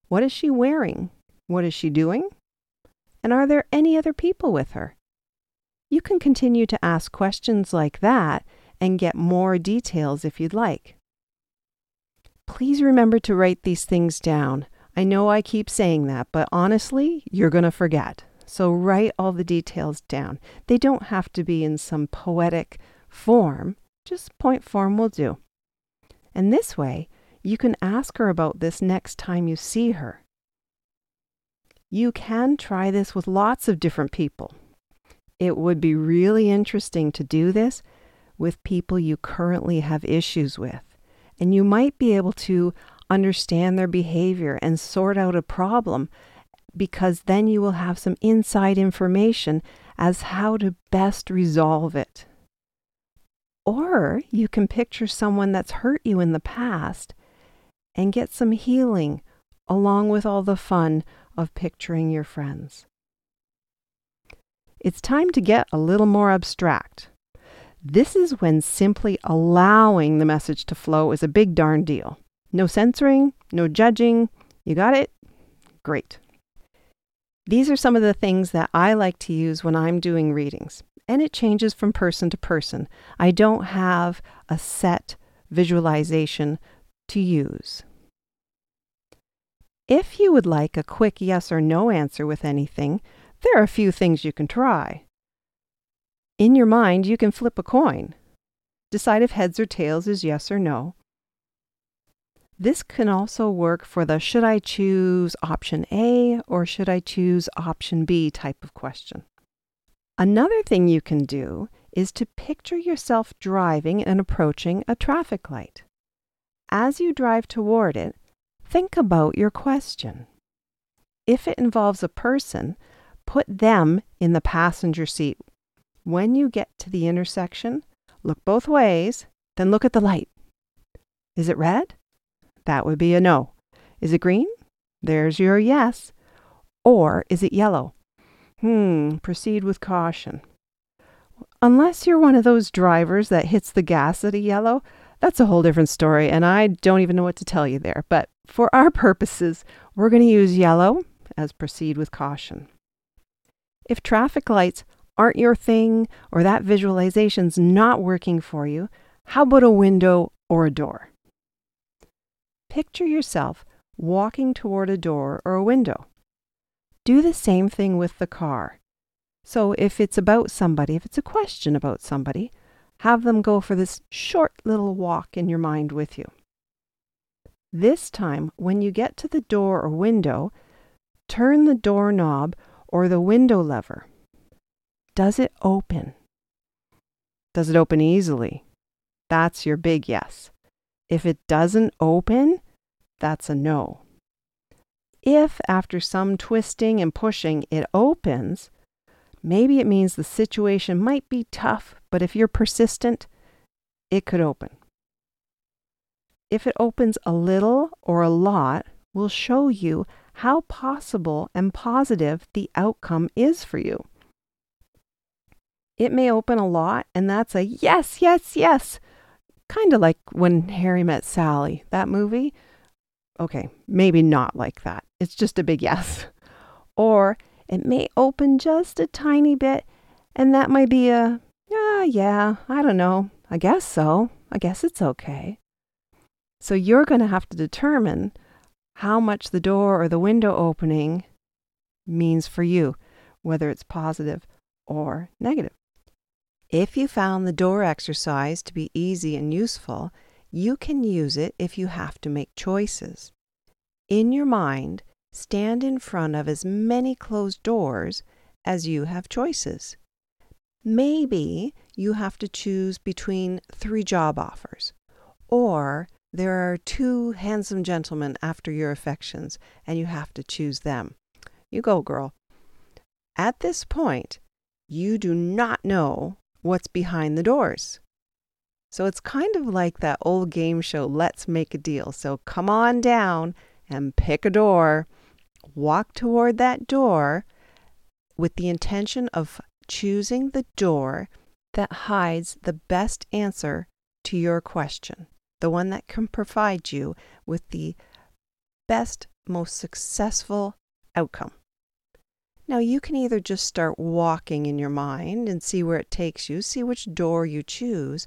What 0.09 0.25
is 0.25 0.33
she 0.33 0.51
wearing? 0.51 1.11
What 1.47 1.63
is 1.63 1.73
she 1.73 1.89
doing? 1.89 2.31
And 3.23 3.33
are 3.33 3.47
there 3.47 3.67
any 3.71 3.97
other 3.97 4.13
people 4.13 4.53
with 4.53 4.73
her? 4.73 4.97
You 5.89 6.01
can 6.01 6.19
continue 6.19 6.67
to 6.67 6.85
ask 6.85 7.13
questions 7.13 7.73
like 7.73 8.01
that 8.01 8.45
and 8.81 8.99
get 8.99 9.15
more 9.15 9.57
details 9.57 10.25
if 10.25 10.41
you'd 10.41 10.53
like. 10.53 10.97
Please 12.47 12.83
remember 12.83 13.19
to 13.21 13.35
write 13.35 13.63
these 13.63 13.85
things 13.85 14.21
down. 14.21 14.67
I 14.97 15.05
know 15.05 15.31
I 15.31 15.43
keep 15.43 15.71
saying 15.71 16.07
that, 16.07 16.29
but 16.33 16.49
honestly, 16.53 17.25
you're 17.31 17.51
going 17.51 17.65
to 17.65 17.71
forget. 17.71 18.25
So 18.45 18.71
write 18.71 19.13
all 19.19 19.33
the 19.33 19.45
details 19.45 20.03
down. 20.03 20.39
They 20.67 20.77
don't 20.77 21.05
have 21.05 21.33
to 21.33 21.45
be 21.45 21.65
in 21.65 21.79
some 21.79 22.07
poetic 22.09 22.79
form, 23.09 23.77
just 24.05 24.37
point 24.39 24.65
form 24.65 24.99
will 24.99 25.09
do. 25.09 25.39
And 26.35 26.53
this 26.53 26.77
way, 26.77 27.09
you 27.43 27.57
can 27.57 27.77
ask 27.81 28.19
her 28.19 28.29
about 28.29 28.61
this 28.61 28.83
next 28.83 29.19
time 29.19 29.49
you 29.49 29.57
see 29.57 29.93
her. 29.93 30.23
You 31.91 32.13
can 32.13 32.57
try 32.57 32.91
this 32.91 33.15
with 33.15 33.27
lots 33.27 33.69
of 33.69 33.81
different 33.81 34.13
people. 34.13 34.55
It 35.39 35.57
would 35.57 35.81
be 35.81 35.95
really 35.95 36.51
interesting 36.51 37.13
to 37.13 37.25
do 37.25 37.53
this 37.53 37.83
with 38.39 38.63
people 38.63 38.99
you 38.99 39.17
currently 39.17 39.81
have 39.81 40.05
issues 40.05 40.59
with. 40.59 40.92
And 41.43 41.53
you 41.53 41.65
might 41.65 41.99
be 41.99 42.15
able 42.15 42.35
to 42.35 42.73
understand 43.11 43.77
their 43.77 43.89
behavior 43.89 44.61
and 44.63 44.79
sort 44.79 45.19
out 45.19 45.35
a 45.35 45.43
problem 45.43 46.09
because 46.77 47.23
then 47.23 47.49
you 47.49 47.61
will 47.61 47.73
have 47.73 47.99
some 47.99 48.15
inside 48.21 48.79
information 48.79 49.61
as 49.99 50.23
how 50.23 50.57
to 50.59 50.77
best 50.93 51.31
resolve 51.31 51.97
it. 51.97 52.27
Or 53.67 54.23
you 54.31 54.47
can 54.47 54.69
picture 54.69 55.09
someone 55.09 55.51
that's 55.51 55.83
hurt 55.83 56.01
you 56.05 56.21
in 56.21 56.31
the 56.31 56.39
past 56.39 57.13
and 57.97 58.13
get 58.13 58.33
some 58.33 58.53
healing 58.53 59.21
along 59.67 60.11
with 60.11 60.25
all 60.25 60.45
the 60.45 60.55
fun 60.55 61.03
of 61.37 61.53
picturing 61.55 62.13
your 62.13 62.23
friends. 62.23 62.87
It's 64.79 65.01
time 65.01 65.31
to 65.31 65.41
get 65.41 65.67
a 65.73 65.77
little 65.77 66.07
more 66.07 66.31
abstract. 66.31 67.09
This 67.85 68.15
is 68.15 68.41
when 68.41 68.61
simply 68.61 69.19
allowing 69.25 70.19
the 70.19 70.25
message 70.25 70.67
to 70.67 70.75
flow 70.75 71.11
is 71.11 71.23
a 71.23 71.29
big 71.29 71.55
darn 71.55 71.83
deal. 71.85 72.19
No 72.53 72.67
censoring, 72.67 73.33
no 73.51 73.67
judging. 73.67 74.29
You 74.65 74.75
got 74.75 74.95
it? 74.95 75.11
Great. 75.83 76.19
These 77.47 77.69
are 77.71 77.77
some 77.77 77.97
of 77.97 78.03
the 78.03 78.15
things 78.15 78.53
that 78.53 78.71
I 78.73 78.95
like 78.95 79.19
to 79.21 79.33
use 79.33 79.65
when 79.65 79.75
I'm 79.75 79.99
doing 79.99 80.33
readings 80.33 80.85
and 81.09 81.21
it 81.21 81.33
changes 81.33 81.75
from 81.75 81.93
person 81.93 82.31
to 82.31 82.37
person. 82.37 82.89
I 83.19 83.33
don't 83.33 83.65
have 83.65 84.23
a 84.49 84.59
set 84.59 85.17
visualization 85.51 86.59
to 87.09 87.21
use. 87.21 87.83
If 89.89 90.21
you 90.21 90.33
would 90.33 90.47
like 90.47 90.77
a 90.77 90.85
quick 90.85 91.21
yes 91.21 91.51
or 91.51 91.61
no 91.61 91.91
answer 91.91 92.27
with 92.27 92.45
anything, 92.45 93.01
there 93.43 93.61
are 93.61 93.65
a 93.65 93.69
few 93.69 93.91
things 93.91 94.25
you 94.25 94.33
can 94.33 94.47
try. 94.47 95.05
In 96.39 96.55
your 96.55 96.67
mind, 96.67 97.07
you 97.07 97.17
can 97.17 97.31
flip 97.31 97.59
a 97.59 97.63
coin. 97.63 98.15
Decide 98.91 99.23
if 99.23 99.31
heads 99.33 99.59
or 99.61 99.67
tails 99.67 100.07
is 100.07 100.25
yes 100.25 100.51
or 100.51 100.59
no. 100.59 100.95
This 102.59 102.83
can 102.83 103.09
also 103.09 103.51
work 103.51 103.85
for 103.85 104.05
the 104.05 104.21
should 104.21 104.45
I 104.45 104.59
choose 104.59 105.35
option 105.43 105.87
A 105.91 106.41
or 106.47 106.65
should 106.65 106.89
I 106.89 107.01
choose 107.01 107.49
option 107.57 108.05
B 108.05 108.31
type 108.31 108.63
of 108.63 108.75
question. 108.75 109.25
Another 110.19 110.63
thing 110.63 110.87
you 110.87 111.01
can 111.01 111.25
do 111.25 111.69
is 111.93 112.13
to 112.13 112.27
picture 112.27 112.77
yourself 112.77 113.35
driving 113.41 114.03
and 114.05 114.21
approaching 114.21 114.85
a 114.87 114.95
traffic 114.95 115.51
light. 115.51 115.83
As 116.71 117.01
you 117.01 117.13
drive 117.13 117.49
toward 117.49 117.97
it, 117.97 118.17
think 118.65 118.97
about 118.97 119.37
your 119.37 119.51
question. 119.51 120.27
If 121.27 121.49
it 121.49 121.59
involves 121.59 122.03
a 122.03 122.09
person, 122.09 122.77
put 123.27 123.47
them 123.49 124.03
in 124.21 124.33
the 124.33 124.41
passenger 124.41 125.07
seat. 125.07 125.39
When 126.05 126.35
you 126.35 126.49
get 126.49 126.69
to 126.79 126.91
the 126.91 127.07
intersection, 127.07 127.85
look 128.23 128.45
both 128.45 128.67
ways, 128.67 129.27
then 129.57 129.71
look 129.71 129.85
at 129.85 129.93
the 129.93 130.01
light. 130.01 130.29
Is 131.37 131.49
it 131.49 131.57
red? 131.57 131.95
That 132.65 132.85
would 132.85 132.99
be 132.99 133.15
a 133.15 133.21
no. 133.21 133.53
Is 134.01 134.13
it 134.13 134.21
green? 134.21 134.47
There's 135.03 135.39
your 135.39 135.59
yes. 135.59 136.13
Or 136.85 137.25
is 137.29 137.43
it 137.43 137.53
yellow? 137.53 137.95
Hmm, 138.61 139.17
proceed 139.17 139.65
with 139.65 139.81
caution. 139.81 140.41
Unless 141.61 142.07
you're 142.07 142.19
one 142.19 142.35
of 142.35 142.45
those 142.45 142.71
drivers 142.71 143.29
that 143.29 143.47
hits 143.47 143.73
the 143.73 143.83
gas 143.83 144.25
at 144.25 144.35
a 144.35 144.39
yellow, 144.39 144.83
that's 145.21 145.41
a 145.41 145.47
whole 145.47 145.63
different 145.63 145.89
story, 145.89 146.29
and 146.29 146.45
I 146.45 146.67
don't 146.67 147.01
even 147.01 147.15
know 147.15 147.23
what 147.23 147.37
to 147.37 147.45
tell 147.45 147.67
you 147.67 147.79
there. 147.79 148.05
But 148.09 148.29
for 148.47 148.73
our 148.75 148.91
purposes, 148.91 149.65
we're 149.95 150.11
going 150.11 150.23
to 150.23 150.29
use 150.29 150.59
yellow 150.59 151.05
as 151.37 151.53
proceed 151.53 151.97
with 151.97 152.11
caution. 152.11 152.69
If 153.89 154.03
traffic 154.03 154.51
lights 154.51 154.85
aren't 155.17 155.37
your 155.37 155.55
thing 155.55 156.09
or 156.31 156.43
that 156.43 156.65
visualization's 156.65 157.59
not 157.59 158.03
working 158.03 158.41
for 158.41 158.67
you, 158.67 158.89
how 159.27 159.43
about 159.43 159.63
a 159.63 159.71
window 159.71 160.33
or 160.49 160.67
a 160.67 160.71
door? 160.71 161.11
Picture 162.69 163.07
yourself 163.07 163.65
walking 163.97 164.55
toward 164.55 164.91
a 164.91 164.97
door 164.97 165.43
or 165.45 165.55
a 165.55 165.65
window. 165.65 166.07
Do 167.05 167.21
the 167.21 167.35
same 167.35 167.69
thing 167.69 167.99
with 167.99 168.19
the 168.19 168.27
car. 168.27 168.81
So 169.45 169.75
if 169.77 170.01
it's 170.01 170.17
about 170.17 170.51
somebody, 170.51 170.95
if 170.97 171.05
it's 171.05 171.19
a 171.19 171.23
question 171.23 171.75
about 171.77 172.01
somebody, 172.01 172.51
have 173.01 173.25
them 173.25 173.43
go 173.43 173.61
for 173.61 173.75
this 173.75 174.01
short 174.11 174.53
little 174.65 174.95
walk 174.95 175.37
in 175.37 175.49
your 175.49 175.59
mind 175.59 175.93
with 175.93 176.17
you. 176.17 176.25
This 177.73 178.11
time, 178.11 178.53
when 178.57 178.83
you 178.83 178.91
get 178.91 179.17
to 179.17 179.29
the 179.29 179.41
door 179.41 179.83
or 179.83 179.89
window, 179.89 180.53
turn 181.29 181.65
the 181.65 181.75
doorknob 181.75 182.55
or 182.87 183.09
the 183.09 183.21
window 183.21 183.63
lever. 183.63 184.07
Does 185.15 185.39
it 185.39 185.53
open? 185.61 186.15
Does 187.55 187.69
it 187.69 187.77
open 187.77 188.01
easily? 188.01 188.65
That's 189.29 189.67
your 189.67 189.77
big 189.77 190.09
yes. 190.09 190.51
If 191.09 191.27
it 191.27 191.39
doesn't 191.47 191.95
open, 192.01 192.61
that's 193.21 193.51
a 193.51 193.55
no. 193.55 194.01
If 195.23 195.61
after 195.69 196.01
some 196.01 196.37
twisting 196.37 197.01
and 197.01 197.15
pushing 197.15 197.65
it 197.71 197.85
opens, 197.93 198.71
maybe 199.43 199.79
it 199.79 199.87
means 199.87 200.15
the 200.15 200.25
situation 200.25 200.99
might 200.99 201.29
be 201.29 201.47
tough, 201.51 201.95
but 202.11 202.23
if 202.23 202.35
you're 202.35 202.49
persistent, 202.49 203.27
it 204.11 204.25
could 204.25 204.41
open. 204.41 204.71
If 206.51 206.67
it 206.67 206.77
opens 206.81 207.19
a 207.25 207.33
little 207.33 207.91
or 208.03 208.23
a 208.23 208.31
lot, 208.31 208.87
will 209.15 209.29
show 209.29 209.69
you 209.69 210.07
how 210.35 210.63
possible 210.63 211.51
and 211.55 211.73
positive 211.73 212.49
the 212.55 212.71
outcome 212.75 213.29
is 213.37 213.63
for 213.63 213.79
you. 213.79 214.05
It 216.03 216.11
may 216.11 216.33
open 216.33 216.59
a 216.59 216.67
lot, 216.67 217.07
and 217.15 217.31
that's 217.31 217.55
a 217.55 217.65
yes, 217.65 218.21
yes, 218.21 218.57
yes. 218.57 218.99
Kind 219.69 219.93
of 219.93 220.01
like 220.01 220.19
when 220.33 220.69
Harry 220.69 221.05
met 221.05 221.25
Sally, 221.25 221.85
that 221.91 222.09
movie. 222.09 222.53
Okay, 223.39 223.69
maybe 223.87 224.21
not 224.21 224.57
like 224.57 224.83
that. 224.83 225.05
It's 225.21 225.37
just 225.37 225.61
a 225.61 225.65
big 225.65 225.81
yes. 225.81 226.27
Or 226.95 227.39
it 227.69 227.87
may 227.87 228.09
open 228.19 228.59
just 228.59 229.01
a 229.01 229.07
tiny 229.07 229.55
bit, 229.55 229.85
and 230.37 230.53
that 230.53 230.69
might 230.69 230.91
be 230.91 231.09
a, 231.09 231.41
ah, 231.73 232.03
yeah, 232.03 232.57
I 232.69 232.83
don't 232.83 232.99
know. 232.99 233.31
I 233.49 233.57
guess 233.57 233.85
so. 233.85 234.29
I 234.51 234.59
guess 234.59 234.85
it's 234.85 235.01
okay. 235.01 235.59
So 236.61 236.75
you're 236.75 237.07
going 237.07 237.21
to 237.21 237.29
have 237.29 237.49
to 237.49 237.57
determine 237.57 238.33
how 238.97 239.21
much 239.21 239.51
the 239.51 239.61
door 239.61 240.03
or 240.03 240.09
the 240.09 240.19
window 240.19 240.55
opening 240.55 241.25
means 242.07 242.47
for 242.47 242.63
you, 242.63 242.97
whether 243.41 243.71
it's 243.71 243.85
positive 243.85 244.47
or 244.87 245.31
negative. 245.41 245.73
If 246.73 246.97
you 246.97 247.07
found 247.07 247.47
the 247.47 247.53
door 247.53 247.85
exercise 247.85 248.63
to 248.63 248.73
be 248.73 248.91
easy 248.95 249.37
and 249.37 249.53
useful, 249.53 250.11
you 250.51 250.79
can 250.79 251.05
use 251.05 251.37
it 251.37 251.55
if 251.59 251.77
you 251.77 251.89
have 251.89 252.19
to 252.23 252.31
make 252.31 252.49
choices. 252.57 253.31
In 254.09 254.33
your 254.33 254.47
mind, 254.47 255.03
stand 255.35 255.85
in 255.85 255.99
front 255.99 256.35
of 256.35 256.49
as 256.49 256.65
many 256.65 257.15
closed 257.15 257.63
doors 257.63 258.23
as 258.65 258.89
you 258.89 259.05
have 259.05 259.29
choices. 259.29 259.99
Maybe 260.83 261.75
you 261.95 262.15
have 262.15 262.39
to 262.39 262.49
choose 262.49 262.97
between 262.97 263.61
three 263.71 264.03
job 264.03 264.39
offers, 264.39 264.95
or 265.49 266.09
there 266.33 266.73
are 266.73 266.79
two 266.79 267.33
handsome 267.33 267.85
gentlemen 267.85 268.39
after 268.41 268.73
your 268.73 268.93
affections 268.93 269.59
and 269.87 269.99
you 269.99 270.07
have 270.07 270.33
to 270.33 270.43
choose 270.43 270.81
them. 270.81 271.17
You 271.71 271.83
go, 271.83 272.01
girl. 272.01 272.33
At 273.37 273.61
this 273.61 273.85
point, 273.85 274.39
you 274.89 275.19
do 275.19 275.35
not 275.35 275.85
know 275.85 276.39
what's 276.63 276.87
behind 276.87 277.37
the 277.37 277.43
doors. 277.43 278.01
So 278.91 279.07
it's 279.07 279.21
kind 279.21 279.55
of 279.57 279.67
like 279.67 280.01
that 280.01 280.19
old 280.23 280.51
game 280.51 280.81
show, 280.81 281.07
Let's 281.07 281.49
Make 281.49 281.75
a 281.75 281.79
Deal. 281.79 282.13
So 282.13 282.39
come 282.45 282.69
on 282.69 283.01
down 283.01 283.55
and 283.89 284.17
pick 284.17 284.45
a 284.45 284.51
door, 284.51 285.07
walk 285.75 286.13
toward 286.15 286.59
that 286.59 286.87
door 286.87 287.45
with 288.37 288.55
the 288.57 288.69
intention 288.69 289.29
of 289.29 289.61
choosing 289.89 290.51
the 290.51 290.67
door 290.77 291.29
that 291.75 291.93
hides 291.93 292.59
the 292.63 292.75
best 292.75 293.27
answer 293.33 293.87
to 294.25 294.37
your 294.37 294.61
question, 294.61 295.27
the 295.61 295.71
one 295.71 295.91
that 295.91 296.07
can 296.07 296.29
provide 296.29 296.93
you 296.93 297.15
with 297.47 297.67
the 297.71 297.97
best, 298.89 299.27
most 299.49 299.77
successful 299.77 300.77
outcome. 301.17 301.53
Now, 302.73 302.79
you 302.79 303.01
can 303.01 303.17
either 303.17 303.39
just 303.39 303.67
start 303.67 303.99
walking 303.99 304.65
in 304.65 304.79
your 304.79 304.89
mind 304.89 305.47
and 305.47 305.63
see 305.63 305.83
where 305.83 305.99
it 305.99 306.11
takes 306.11 306.49
you, 306.49 306.63
see 306.63 306.83
which 306.83 307.13
door 307.13 307.45
you 307.45 307.63
choose, 307.63 308.27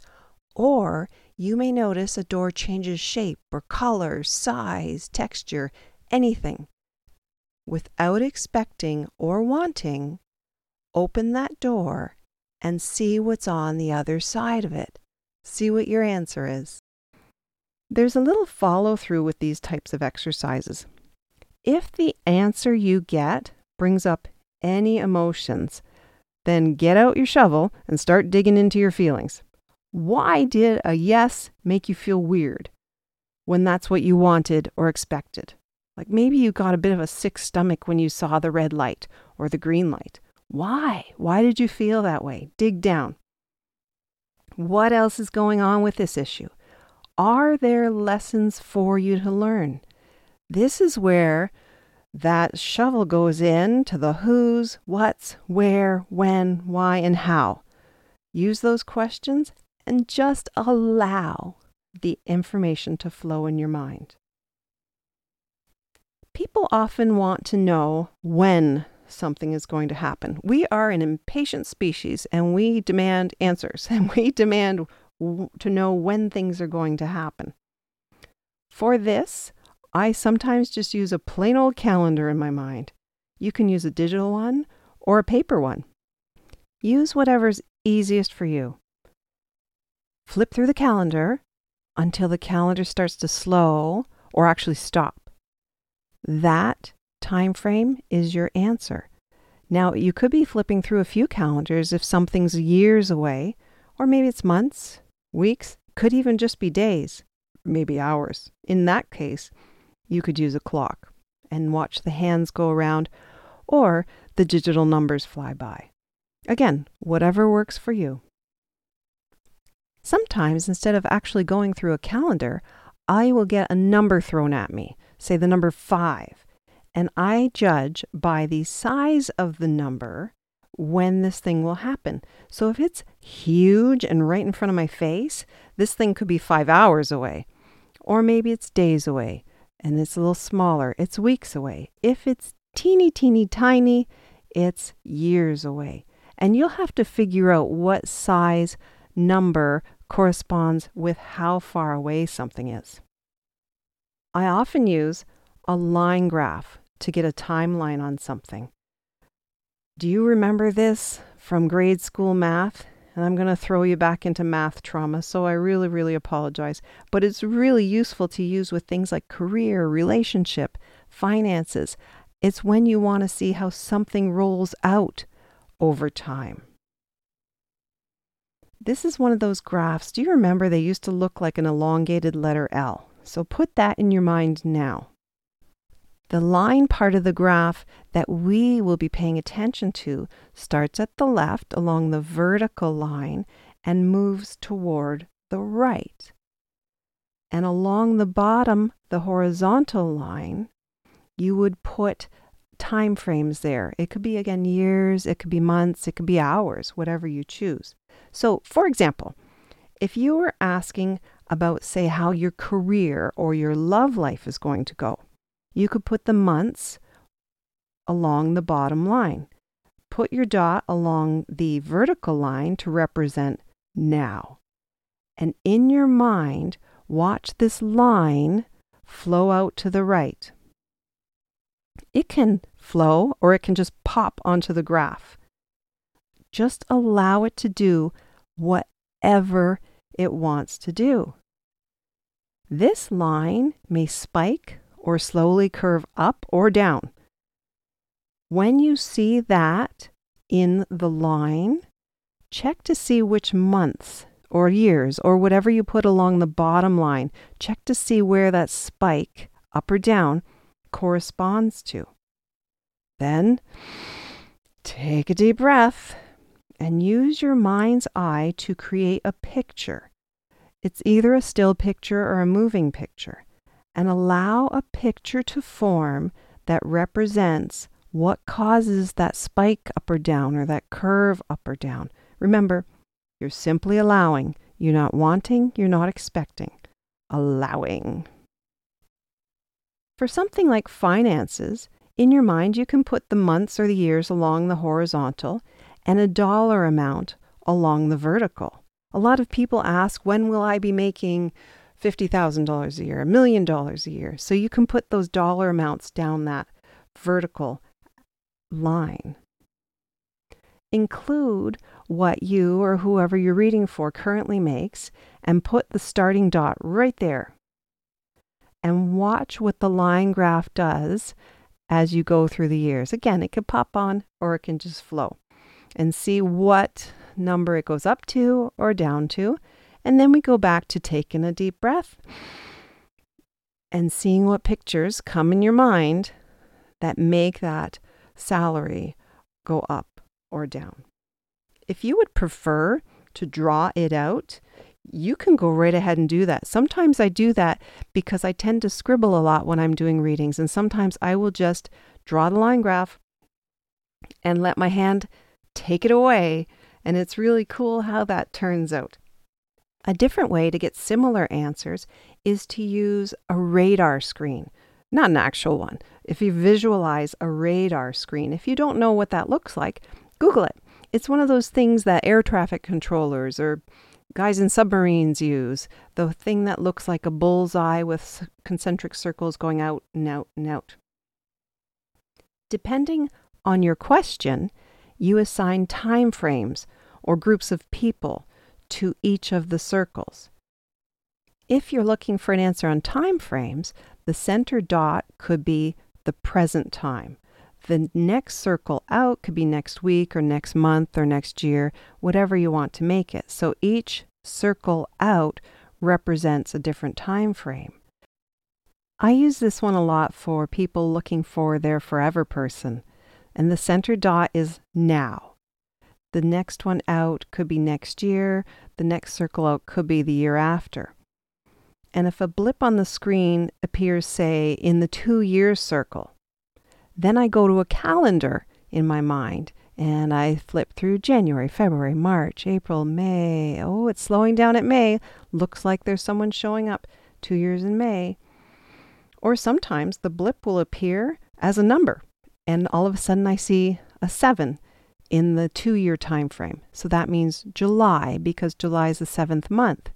or 0.56 1.10
you 1.36 1.58
may 1.58 1.72
notice 1.72 2.16
a 2.16 2.24
door 2.24 2.52
changes 2.52 3.00
shape 3.00 3.40
or 3.52 3.62
color, 3.62 4.22
size, 4.22 5.10
texture, 5.10 5.72
anything. 6.12 6.68
Without 7.66 8.22
expecting 8.22 9.08
or 9.18 9.42
wanting, 9.42 10.20
open 10.94 11.32
that 11.32 11.60
door 11.60 12.16
and 12.62 12.80
see 12.80 13.20
what's 13.20 13.48
on 13.48 13.80
the 13.80 13.92
other 13.92 14.20
side 14.20 14.64
of 14.64 14.74
it. 14.74 15.00
See 15.44 15.72
what 15.72 15.88
your 15.88 16.04
answer 16.04 16.46
is. 16.46 16.78
There's 17.90 18.16
a 18.16 18.22
little 18.22 18.46
follow 18.46 18.96
through 18.96 19.24
with 19.24 19.40
these 19.40 19.60
types 19.60 19.92
of 19.92 20.04
exercises. 20.04 20.86
If 21.64 21.92
the 21.92 22.16
answer 22.28 22.75
you 22.75 23.02
get 23.02 23.50
brings 23.80 24.06
up 24.06 24.28
any 24.66 24.98
emotions, 24.98 25.84
then 26.44 26.74
get 26.74 26.98
out 26.98 27.18
your 27.18 27.26
shovel 27.26 27.72
and 27.88 28.00
start 28.00 28.32
digging 28.32 28.58
into 28.58 28.80
your 28.80 28.92
feelings. 28.92 29.44
Why 29.92 30.44
did 30.44 30.82
a 30.84 30.96
yes 30.96 31.52
make 31.64 31.88
you 31.88 31.96
feel 31.96 32.22
weird 32.22 32.70
when 33.46 33.64
that's 33.64 33.90
what 33.90 34.02
you 34.02 34.18
wanted 34.18 34.72
or 34.76 34.90
expected? 34.90 35.54
Like 35.96 36.10
maybe 36.10 36.38
you 36.38 36.52
got 36.52 36.74
a 36.74 36.80
bit 36.80 36.92
of 36.92 37.00
a 37.00 37.08
sick 37.08 37.38
stomach 37.38 37.88
when 37.88 38.00
you 38.00 38.10
saw 38.10 38.40
the 38.40 38.52
red 38.52 38.74
light 38.74 39.08
or 39.38 39.48
the 39.48 39.58
green 39.58 39.92
light. 39.92 40.20
Why? 40.48 41.06
Why 41.16 41.42
did 41.42 41.60
you 41.60 41.68
feel 41.68 42.02
that 42.02 42.24
way? 42.24 42.50
Dig 42.58 42.82
down. 42.82 43.16
What 44.56 44.92
else 44.92 45.20
is 45.20 45.30
going 45.30 45.62
on 45.62 45.82
with 45.82 45.96
this 45.96 46.18
issue? 46.18 46.50
Are 47.18 47.56
there 47.56 47.90
lessons 47.90 48.60
for 48.60 49.00
you 49.00 49.20
to 49.20 49.32
learn? 49.32 49.82
This 50.50 50.82
is 50.82 50.98
where 50.98 51.52
that 52.22 52.58
shovel 52.58 53.04
goes 53.04 53.42
in 53.42 53.84
to 53.84 53.98
the 53.98 54.14
who's, 54.14 54.80
what's, 54.86 55.36
where, 55.48 56.06
when, 56.10 56.62
why, 56.66 56.98
and 56.98 57.18
how. 57.18 57.62
Use 58.32 58.62
those 58.62 58.84
questions 58.84 59.52
and 59.86 60.08
just 60.08 60.48
allow 60.56 61.56
the 62.02 62.18
information 62.26 62.96
to 62.98 63.10
flow 63.10 63.46
in 63.46 63.58
your 63.58 63.68
mind. 63.68 64.16
People 66.34 66.70
often 66.72 67.18
want 67.18 67.44
to 67.46 67.58
know 67.58 68.10
when 68.24 68.86
something 69.08 69.52
is 69.52 69.66
going 69.66 69.90
to 69.90 69.96
happen. 69.96 70.40
We 70.42 70.66
are 70.68 70.90
an 70.90 71.02
impatient 71.02 71.68
species 71.68 72.28
and 72.32 72.54
we 72.54 72.80
demand 72.80 73.36
answers 73.42 73.88
and 73.92 74.10
we 74.14 74.32
demand 74.32 74.88
to 75.20 75.70
know 75.70 75.94
when 75.94 76.30
things 76.30 76.62
are 76.62 76.68
going 76.68 76.96
to 76.98 77.08
happen. 77.08 77.54
For 78.72 78.98
this, 78.98 79.52
I 79.96 80.12
sometimes 80.12 80.70
just 80.70 80.94
use 80.94 81.14
a 81.14 81.20
plain 81.20 81.56
old 81.56 81.78
calendar 81.78 82.28
in 82.28 82.38
my 82.38 82.50
mind. 82.50 82.92
You 83.40 83.54
can 83.54 83.70
use 83.70 83.86
a 83.86 83.90
digital 83.90 84.34
one 84.34 84.66
or 85.00 85.20
a 85.20 85.24
paper 85.24 85.62
one. 85.62 85.86
Use 86.82 87.16
whatever's 87.16 87.62
easiest 87.86 88.34
for 88.34 88.44
you. 88.44 88.75
Flip 90.28 90.54
through 90.54 90.68
the 90.68 90.74
calendar 90.74 91.40
until 91.96 92.28
the 92.28 92.38
calendar 92.38 92.84
starts 92.84 93.16
to 93.16 93.30
slow 93.30 94.06
or 94.34 94.48
actually 94.48 94.75
stop. 94.75 95.30
That 96.28 96.92
time 97.22 97.54
frame 97.54 98.00
is 98.10 98.36
your 98.36 98.52
answer. 98.54 99.08
Now, 99.70 99.94
you 99.94 100.12
could 100.12 100.30
be 100.30 100.44
flipping 100.44 100.82
through 100.82 101.00
a 101.00 101.06
few 101.06 101.25
calendars 101.25 101.94
if 101.94 102.04
something's 102.04 102.60
years 102.60 103.10
away, 103.10 103.56
or 103.98 104.06
maybe 104.06 104.28
it's 104.28 104.44
months, 104.44 105.00
weeks, 105.32 105.78
could 105.96 106.12
even 106.12 106.38
just 106.38 106.60
be 106.60 106.70
days, 106.70 107.24
maybe 107.64 107.98
hours. 107.98 108.52
In 108.66 108.84
that 108.86 109.10
case, 109.10 109.52
you 110.08 110.22
could 110.22 110.40
use 110.40 110.56
a 110.56 110.60
clock 110.60 111.12
and 111.52 111.74
watch 111.74 112.02
the 112.02 112.12
hands 112.12 112.52
go 112.52 112.70
around 112.70 113.10
or 113.68 114.06
the 114.36 114.46
digital 114.46 114.86
numbers 114.86 115.26
fly 115.26 115.54
by. 115.54 115.90
Again, 116.48 116.88
whatever 117.00 117.50
works 117.50 117.78
for 117.78 117.92
you. 117.92 118.22
Sometimes, 120.02 120.68
instead 120.68 120.94
of 120.94 121.06
actually 121.10 121.44
going 121.44 121.74
through 121.74 121.94
a 121.94 121.98
calendar, 121.98 122.62
I 123.08 123.32
will 123.32 123.46
get 123.46 123.72
a 123.72 123.76
number 123.76 124.22
thrown 124.22 124.54
at 124.54 124.72
me, 124.72 124.96
say 125.18 125.38
the 125.38 125.48
number 125.48 125.72
five, 125.72 126.46
and 126.94 127.10
I 127.18 127.50
judge 127.54 128.06
by 128.14 128.46
the 128.46 128.64
size 128.64 129.30
of 129.32 129.58
the 129.58 129.68
number 129.68 130.34
when 130.78 131.22
this 131.22 131.40
thing 131.40 131.64
will 131.64 131.76
happen. 131.76 132.22
So 132.50 132.70
if 132.70 132.80
it's 132.80 133.04
huge 133.20 134.04
and 134.04 134.28
right 134.28 134.46
in 134.46 134.52
front 134.52 134.70
of 134.70 134.76
my 134.76 134.88
face, 134.88 135.46
this 135.78 135.94
thing 135.94 136.14
could 136.14 136.28
be 136.28 136.38
five 136.38 136.70
hours 136.70 137.12
away. 137.12 137.48
Or 138.02 138.22
maybe 138.22 138.52
it's 138.52 138.70
days 138.70 139.08
away 139.08 139.44
and 139.86 140.00
it's 140.00 140.18
a 140.18 140.20
little 140.20 140.34
smaller, 140.34 140.96
it's 140.98 141.20
weeks 141.20 141.56
away. 141.56 141.92
If 142.01 142.25
it's 142.25 142.56
teeny, 142.75 143.12
teeny, 143.12 143.46
tiny, 143.46 144.08
it's 144.50 144.94
years 145.04 145.63
away. 145.63 146.06
And 146.39 146.56
you'll 146.56 146.70
have 146.70 146.96
to 146.96 147.06
figure 147.06 147.51
out 147.51 147.70
what 147.70 148.08
size 148.08 148.77
number 149.15 149.84
corresponds 150.10 150.89
with 150.96 151.18
how 151.18 151.60
far 151.60 151.94
away 151.94 152.25
something 152.25 152.68
is. 152.68 153.00
I 154.34 154.48
often 154.48 154.88
use 154.88 155.24
a 155.68 155.75
line 155.75 156.30
graph 156.30 156.80
to 157.00 157.12
get 157.12 157.24
a 157.24 157.32
timeline 157.32 158.01
on 158.01 158.18
something. 158.18 158.70
Do 160.00 160.10
you 160.10 160.25
remember 160.25 160.72
this 160.72 161.22
from 161.38 161.68
grade 161.68 162.01
school 162.01 162.34
math? 162.34 162.88
And 163.16 163.24
I'm 163.24 163.36
going 163.36 163.48
to 163.48 163.56
throw 163.56 163.84
you 163.84 163.96
back 163.96 164.26
into 164.26 164.44
math 164.44 164.82
trauma, 164.82 165.22
so 165.22 165.46
I 165.46 165.54
really, 165.54 165.88
really 165.88 166.16
apologize. 166.16 166.82
But 167.12 167.24
it's 167.24 167.44
really 167.44 167.86
useful 167.86 168.28
to 168.28 168.44
use 168.44 168.74
with 168.74 168.84
things 168.84 169.12
like 169.12 169.30
career, 169.30 169.88
relationship, 169.88 170.78
finances. 171.08 171.96
It's 172.42 172.64
when 172.64 172.86
you 172.86 173.00
want 173.00 173.22
to 173.22 173.30
see 173.30 173.54
how 173.54 173.70
something 173.70 174.32
rolls 174.32 174.76
out 174.84 175.26
over 175.80 176.10
time. 176.10 176.64
This 178.82 179.06
is 179.06 179.18
one 179.18 179.32
of 179.32 179.40
those 179.40 179.62
graphs. 179.62 180.12
Do 180.12 180.22
you 180.22 180.30
remember 180.30 180.68
they 180.68 180.80
used 180.80 181.04
to 181.04 181.12
look 181.12 181.40
like 181.40 181.58
an 181.58 181.66
elongated 181.66 182.36
letter 182.36 182.68
L? 182.72 183.10
So 183.24 183.44
put 183.44 183.76
that 183.76 183.98
in 183.98 184.12
your 184.12 184.22
mind 184.22 184.64
now. 184.64 185.08
The 186.29 186.41
line 186.41 186.88
part 186.88 187.13
of 187.13 187.24
the 187.24 187.34
graph 187.34 187.86
that 188.13 188.27
we 188.27 188.82
will 188.82 188.98
be 188.98 189.10
paying 189.10 189.38
attention 189.38 189.91
to 189.91 190.27
starts 190.53 191.00
at 191.00 191.15
the 191.17 191.27
left 191.27 191.74
along 191.74 192.10
the 192.10 192.22
vertical 192.22 192.94
line 192.94 193.46
and 193.84 194.10
moves 194.10 194.58
toward 194.60 195.27
the 195.50 195.60
right. 195.60 196.32
And 197.51 197.65
along 197.65 198.18
the 198.18 198.25
bottom, 198.25 198.92
the 199.09 199.22
horizontal 199.22 200.14
line, 200.14 200.68
you 201.38 201.55
would 201.55 201.83
put 201.83 202.27
time 202.77 203.16
frames 203.16 203.59
there. 203.59 203.94
It 203.98 204.09
could 204.09 204.22
be 204.22 204.38
again 204.38 204.66
years, 204.66 205.25
it 205.25 205.40
could 205.40 205.50
be 205.50 205.59
months, 205.59 206.07
it 206.07 206.16
could 206.16 206.25
be 206.25 206.40
hours, 206.40 206.90
whatever 206.92 207.27
you 207.27 207.44
choose. 207.44 207.96
So, 208.31 208.61
for 208.66 208.88
example, 208.88 209.35
if 210.01 210.18
you 210.18 210.35
were 210.35 210.55
asking 210.59 211.20
about, 211.50 211.83
say, 211.83 212.07
how 212.07 212.31
your 212.31 212.51
career 212.51 213.31
or 213.35 213.53
your 213.53 213.75
love 213.75 214.18
life 214.18 214.48
is 214.48 214.57
going 214.57 214.83
to 214.85 214.96
go, 214.96 215.20
you 215.75 215.90
could 215.90 216.05
put 216.05 216.25
the 216.25 216.33
months 216.33 216.98
along 218.07 218.53
the 218.53 218.61
bottom 218.61 219.07
line. 219.07 219.48
Put 220.09 220.31
your 220.31 220.46
dot 220.46 220.85
along 220.88 221.46
the 221.50 221.79
vertical 221.79 222.35
line 222.35 222.77
to 222.77 222.90
represent 222.90 223.59
now. 223.94 224.59
And 225.38 225.53
in 225.66 225.90
your 225.90 226.07
mind, 226.07 226.77
watch 227.07 227.51
this 227.57 227.81
line 227.81 228.66
flow 229.03 229.51
out 229.51 229.75
to 229.77 229.90
the 229.90 230.03
right. 230.05 230.51
It 232.14 232.29
can 232.29 232.61
flow 232.77 233.33
or 233.42 233.53
it 233.53 233.59
can 233.61 233.75
just 233.75 233.92
pop 234.05 234.40
onto 234.46 234.72
the 234.72 234.83
graph. 234.83 235.38
Just 236.51 236.85
allow 236.90 237.44
it 237.44 237.57
to 237.57 237.68
do 237.68 238.14
whatever 238.55 239.81
it 240.18 240.31
wants 240.31 240.77
to 240.77 240.94
do. 240.94 241.33
This 242.70 243.11
line 243.11 243.74
may 243.90 244.05
spike 244.05 244.79
or 245.05 245.20
slowly 245.20 245.70
curve 245.70 246.03
up 246.18 246.46
or 246.50 246.70
down. 246.72 247.11
When 248.50 248.79
you 248.79 248.96
see 248.96 249.39
that 249.39 250.09
in 250.50 250.83
the 250.89 251.09
line, 251.09 251.81
check 252.51 252.81
to 252.83 252.96
see 252.96 253.22
which 253.22 253.53
months 253.53 254.25
or 254.50 254.68
years 254.68 255.20
or 255.20 255.37
whatever 255.37 255.70
you 255.70 255.83
put 255.83 256.05
along 256.05 256.39
the 256.39 256.48
bottom 256.48 256.98
line, 256.98 257.31
check 257.59 257.85
to 257.85 257.94
see 257.94 258.22
where 258.22 258.50
that 258.50 258.70
spike, 258.70 259.50
up 259.74 259.91
or 259.91 260.00
down, 260.00 260.41
corresponds 260.91 261.83
to. 261.83 262.07
Then 263.20 263.59
take 264.83 265.29
a 265.29 265.35
deep 265.35 265.57
breath 265.57 266.15
and 266.79 267.03
use 267.03 267.41
your 267.44 267.55
mind's 267.55 268.07
eye 268.15 268.53
to 268.57 268.74
create 268.74 269.22
a 269.24 269.33
picture. 269.33 270.09
It's 270.81 271.01
either 271.05 271.35
a 271.35 271.41
still 271.41 271.75
picture 271.75 272.22
or 272.22 272.41
a 272.41 272.46
moving 272.48 272.91
picture 272.91 273.45
and 273.96 274.10
allow 274.10 274.68
a 274.68 274.81
picture 274.81 275.42
to 275.44 275.62
form 275.62 276.31
that 276.66 276.81
represents 276.84 277.88
what 278.12 278.46
causes 278.46 279.14
that 279.14 279.36
spike 279.36 279.90
up 279.96 280.10
or 280.10 280.18
down 280.18 280.55
or 280.55 280.66
that 280.66 280.90
curve 280.90 281.42
up 281.50 281.68
or 281.68 281.75
down. 281.75 282.10
Remember, 282.40 282.86
you're 283.40 283.50
simply 283.50 283.98
allowing. 283.98 284.55
You're 284.77 284.94
not 284.94 285.14
wanting, 285.14 285.72
you're 285.75 285.88
not 285.88 286.10
expecting. 286.10 286.72
Allowing. 287.29 288.25
For 290.18 290.27
something 290.27 290.70
like 290.70 290.88
finances, 290.88 291.90
in 292.18 292.31
your 292.31 292.44
mind 292.44 292.77
you 292.77 292.86
can 292.86 293.03
put 293.03 293.29
the 293.29 293.36
months 293.36 293.79
or 293.79 293.88
the 293.88 293.96
years 293.96 294.29
along 294.29 294.68
the 294.68 294.77
horizontal 294.77 295.62
and 296.05 296.20
a 296.20 296.27
dollar 296.27 296.86
amount 296.86 297.36
along 297.68 298.10
the 298.10 298.18
vertical. 298.18 298.84
A 299.12 299.20
lot 299.20 299.40
of 299.40 299.50
people 299.50 299.84
ask, 299.84 300.25
when 300.25 300.48
will 300.48 300.62
I 300.62 300.79
be 300.79 300.92
making 300.92 301.51
$50,000 302.01 303.00
a 303.00 303.05
year, 303.05 303.22
a 303.22 303.25
million 303.25 303.66
dollars 303.66 304.05
a 304.05 304.12
year. 304.12 304.38
So 304.38 304.53
you 304.53 304.70
can 304.70 304.88
put 304.88 305.10
those 305.10 305.29
dollar 305.29 305.70
amounts 305.70 306.12
down 306.12 306.46
that 306.46 306.68
vertical 307.18 307.81
line. 308.72 309.36
Include 310.92 311.77
what 312.08 312.44
you 312.44 312.81
or 312.81 312.98
whoever 312.98 313.36
you're 313.36 313.53
reading 313.53 313.88
for 313.88 314.12
currently 314.12 314.60
makes 314.60 315.12
and 315.44 315.64
put 315.64 315.90
the 315.90 316.00
starting 316.00 316.50
dot 316.50 316.77
right 316.81 317.16
there. 317.18 317.53
And 318.84 319.18
watch 319.18 319.60
what 319.60 319.79
the 319.79 319.90
line 319.90 320.31
graph 320.31 320.72
does 320.74 321.34
as 321.90 322.14
you 322.14 322.24
go 322.24 322.48
through 322.48 322.68
the 322.68 322.77
years. 322.77 323.12
Again, 323.12 323.42
it 323.42 323.51
could 323.51 323.68
pop 323.68 323.96
on 323.96 324.24
or 324.40 324.55
it 324.55 324.60
can 324.60 324.77
just 324.77 325.03
flow. 325.03 325.38
And 325.96 326.14
see 326.14 326.42
what 326.42 327.12
number 327.36 327.77
it 327.77 327.86
goes 327.86 328.05
up 328.05 328.25
to 328.27 328.72
or 328.77 328.94
down 328.94 329.27
to 329.29 329.58
and 330.05 330.20
then 330.20 330.31
we 330.31 330.39
go 330.39 330.57
back 330.57 330.87
to 330.89 331.00
taking 331.00 331.44
a 331.44 331.51
deep 331.51 331.81
breath 331.81 332.15
and 333.91 334.11
seeing 334.13 334.46
what 334.46 334.63
pictures 334.63 335.20
come 335.20 335.51
in 335.51 335.63
your 335.63 335.74
mind 335.74 336.31
that 337.01 337.18
make 337.18 337.59
that 337.59 337.98
salary 338.35 339.15
go 339.65 339.79
up 339.89 340.22
or 340.51 340.68
down. 340.68 341.03
If 341.87 342.03
you 342.03 342.15
would 342.18 342.33
prefer 342.35 343.01
to 343.33 343.46
draw 343.46 343.91
it 343.96 344.13
out, 344.13 344.59
you 345.11 345.35
can 345.35 345.55
go 345.55 345.70
right 345.70 345.94
ahead 345.94 346.18
and 346.18 346.29
do 346.29 346.46
that. 346.46 346.68
Sometimes 346.68 347.20
I 347.20 347.29
do 347.29 347.53
that 347.53 347.81
because 348.13 348.44
I 348.44 348.51
tend 348.51 348.81
to 348.83 348.89
scribble 348.89 349.37
a 349.37 349.41
lot 349.41 349.65
when 349.65 349.79
I'm 349.79 349.96
doing 349.96 350.22
readings, 350.22 350.57
and 350.57 350.70
sometimes 350.70 351.18
I 351.22 351.35
will 351.35 351.51
just 351.51 351.89
draw 352.25 352.50
the 352.50 352.59
line 352.59 352.81
graph 352.81 353.20
and 354.41 354.61
let 354.61 354.77
my 354.77 354.87
hand 354.87 355.27
take 355.74 356.05
it 356.05 356.11
away. 356.11 356.68
And 357.03 357.18
it's 357.18 357.37
really 357.37 357.65
cool 357.65 358.01
how 358.01 358.24
that 358.25 358.51
turns 358.51 358.91
out. 358.91 359.18
A 360.05 360.13
different 360.13 360.51
way 360.51 360.70
to 360.70 360.79
get 360.79 360.96
similar 360.96 361.48
answers 361.51 362.05
is 362.44 362.68
to 362.68 362.83
use 362.83 363.33
a 363.50 363.57
radar 363.57 364.22
screen, 364.22 364.70
not 365.11 365.31
an 365.31 365.37
actual 365.37 365.79
one. 365.79 366.00
If 366.24 366.41
you 366.41 366.51
visualize 366.51 367.33
a 367.41 367.50
radar 367.50 368.13
screen, 368.13 368.53
if 368.53 368.68
you 368.68 368.75
don't 368.75 369.00
know 369.00 369.11
what 369.11 369.31
that 369.31 369.50
looks 369.50 369.75
like, 369.75 370.01
Google 370.37 370.65
it. 370.65 370.77
It's 371.11 371.29
one 371.29 371.39
of 371.39 371.48
those 371.48 371.70
things 371.70 372.03
that 372.03 372.25
air 372.25 372.44
traffic 372.44 372.83
controllers 372.83 373.59
or 373.59 373.81
guys 374.35 374.59
in 374.59 374.70
submarines 374.70 375.41
use, 375.41 375.87
the 376.15 376.33
thing 376.33 376.65
that 376.65 376.81
looks 376.81 377.07
like 377.07 377.25
a 377.25 377.31
bullseye 377.31 378.03
with 378.03 378.48
concentric 378.63 379.15
circles 379.15 379.57
going 379.57 379.81
out 379.81 380.03
and 380.13 380.27
out 380.27 380.50
and 380.55 380.68
out. 380.68 380.98
Depending 382.70 383.29
on 383.63 383.81
your 383.81 383.96
question, 383.96 384.72
you 385.18 385.37
assign 385.37 385.87
time 385.87 386.31
frames 386.31 386.85
or 387.24 387.35
groups 387.35 387.72
of 387.72 387.89
people 387.91 388.48
to 388.90 389.16
each 389.22 389.52
of 389.52 389.70
the 389.70 389.80
circles. 389.80 390.50
If 391.68 391.92
you're 391.92 392.04
looking 392.04 392.38
for 392.38 392.54
an 392.54 392.60
answer 392.60 392.88
on 392.88 393.02
time 393.02 393.40
frames, 393.40 393.94
the 394.26 394.34
center 394.34 394.82
dot 394.82 395.26
could 395.38 395.66
be 395.66 395.96
the 396.24 396.34
present 396.34 396.92
time. 396.92 397.38
The 397.88 398.10
next 398.14 398.58
circle 398.58 399.04
out 399.10 399.42
could 399.42 399.56
be 399.56 399.66
next 399.66 400.02
week 400.02 400.36
or 400.36 400.42
next 400.42 400.76
month 400.76 401.18
or 401.18 401.26
next 401.26 401.64
year, 401.64 401.94
whatever 402.20 402.56
you 402.56 402.72
want 402.72 402.94
to 402.94 403.04
make 403.04 403.36
it. 403.36 403.50
So 403.52 403.76
each 403.82 404.26
circle 404.44 405.10
out 405.20 405.60
represents 406.02 406.74
a 406.74 406.80
different 406.80 407.16
time 407.16 407.54
frame. 407.54 407.94
I 409.20 409.32
use 409.32 409.60
this 409.60 409.82
one 409.82 409.94
a 409.94 410.04
lot 410.04 410.34
for 410.34 410.68
people 410.68 411.14
looking 411.14 411.42
for 411.42 411.80
their 411.80 412.00
forever 412.00 412.44
person, 412.44 413.02
and 413.56 413.72
the 413.72 413.78
center 413.78 414.16
dot 414.16 414.52
is 414.54 414.82
now. 414.94 415.54
The 416.36 416.42
next 416.42 416.84
one 416.84 417.00
out 417.08 417.46
could 417.52 417.70
be 417.70 417.80
next 417.80 418.22
year, 418.22 418.66
the 418.98 419.06
next 419.06 419.36
circle 419.36 419.66
out 419.66 419.86
could 419.86 420.06
be 420.06 420.22
the 420.22 420.34
year 420.34 420.58
after. 420.58 421.14
And 422.14 422.28
if 422.28 422.42
a 422.42 422.48
blip 422.50 422.84
on 422.84 422.98
the 422.98 423.06
screen 423.06 423.72
appears, 423.82 424.26
say, 424.26 424.74
in 424.74 425.00
the 425.00 425.08
two 425.08 425.40
years 425.40 425.80
circle, 425.80 426.34
then 427.16 427.38
I 427.38 427.48
go 427.48 427.70
to 427.70 427.80
a 427.80 427.86
calendar 427.86 428.66
in 428.92 429.08
my 429.08 429.22
mind 429.22 429.72
and 429.98 430.34
I 430.34 430.58
flip 430.58 430.92
through 430.92 431.20
January, 431.20 431.70
February, 431.70 432.14
March, 432.14 432.68
April, 432.68 433.06
May. 433.06 433.82
Oh, 433.82 434.10
it's 434.10 434.22
slowing 434.22 434.56
down 434.56 434.76
at 434.76 434.84
May. 434.84 435.22
Looks 435.54 435.86
like 435.86 436.04
there's 436.04 436.22
someone 436.22 436.52
showing 436.52 436.90
up 436.90 437.08
two 437.40 437.56
years 437.56 437.82
in 437.82 437.98
May. 437.98 438.38
Or 439.42 439.56
sometimes 439.56 440.18
the 440.18 440.30
blip 440.30 440.66
will 440.66 440.80
appear 440.80 441.40
as 441.60 441.78
a 441.78 441.82
number, 441.82 442.24
and 442.68 442.90
all 442.92 443.08
of 443.08 443.16
a 443.16 443.18
sudden 443.18 443.48
I 443.48 443.56
see 443.56 444.02
a 444.22 444.28
seven 444.28 444.80
in 445.29 445.55
the 445.55 445.70
two 445.70 445.94
year 445.94 446.18
time 446.18 446.50
frame. 446.50 446.81
So 446.92 447.07
that 447.09 447.29
means 447.29 447.66
July 447.74 448.38
because 448.38 448.75
July 448.75 449.09
is 449.09 449.20
the 449.20 449.25
seventh 449.25 449.70
month 449.72 450.09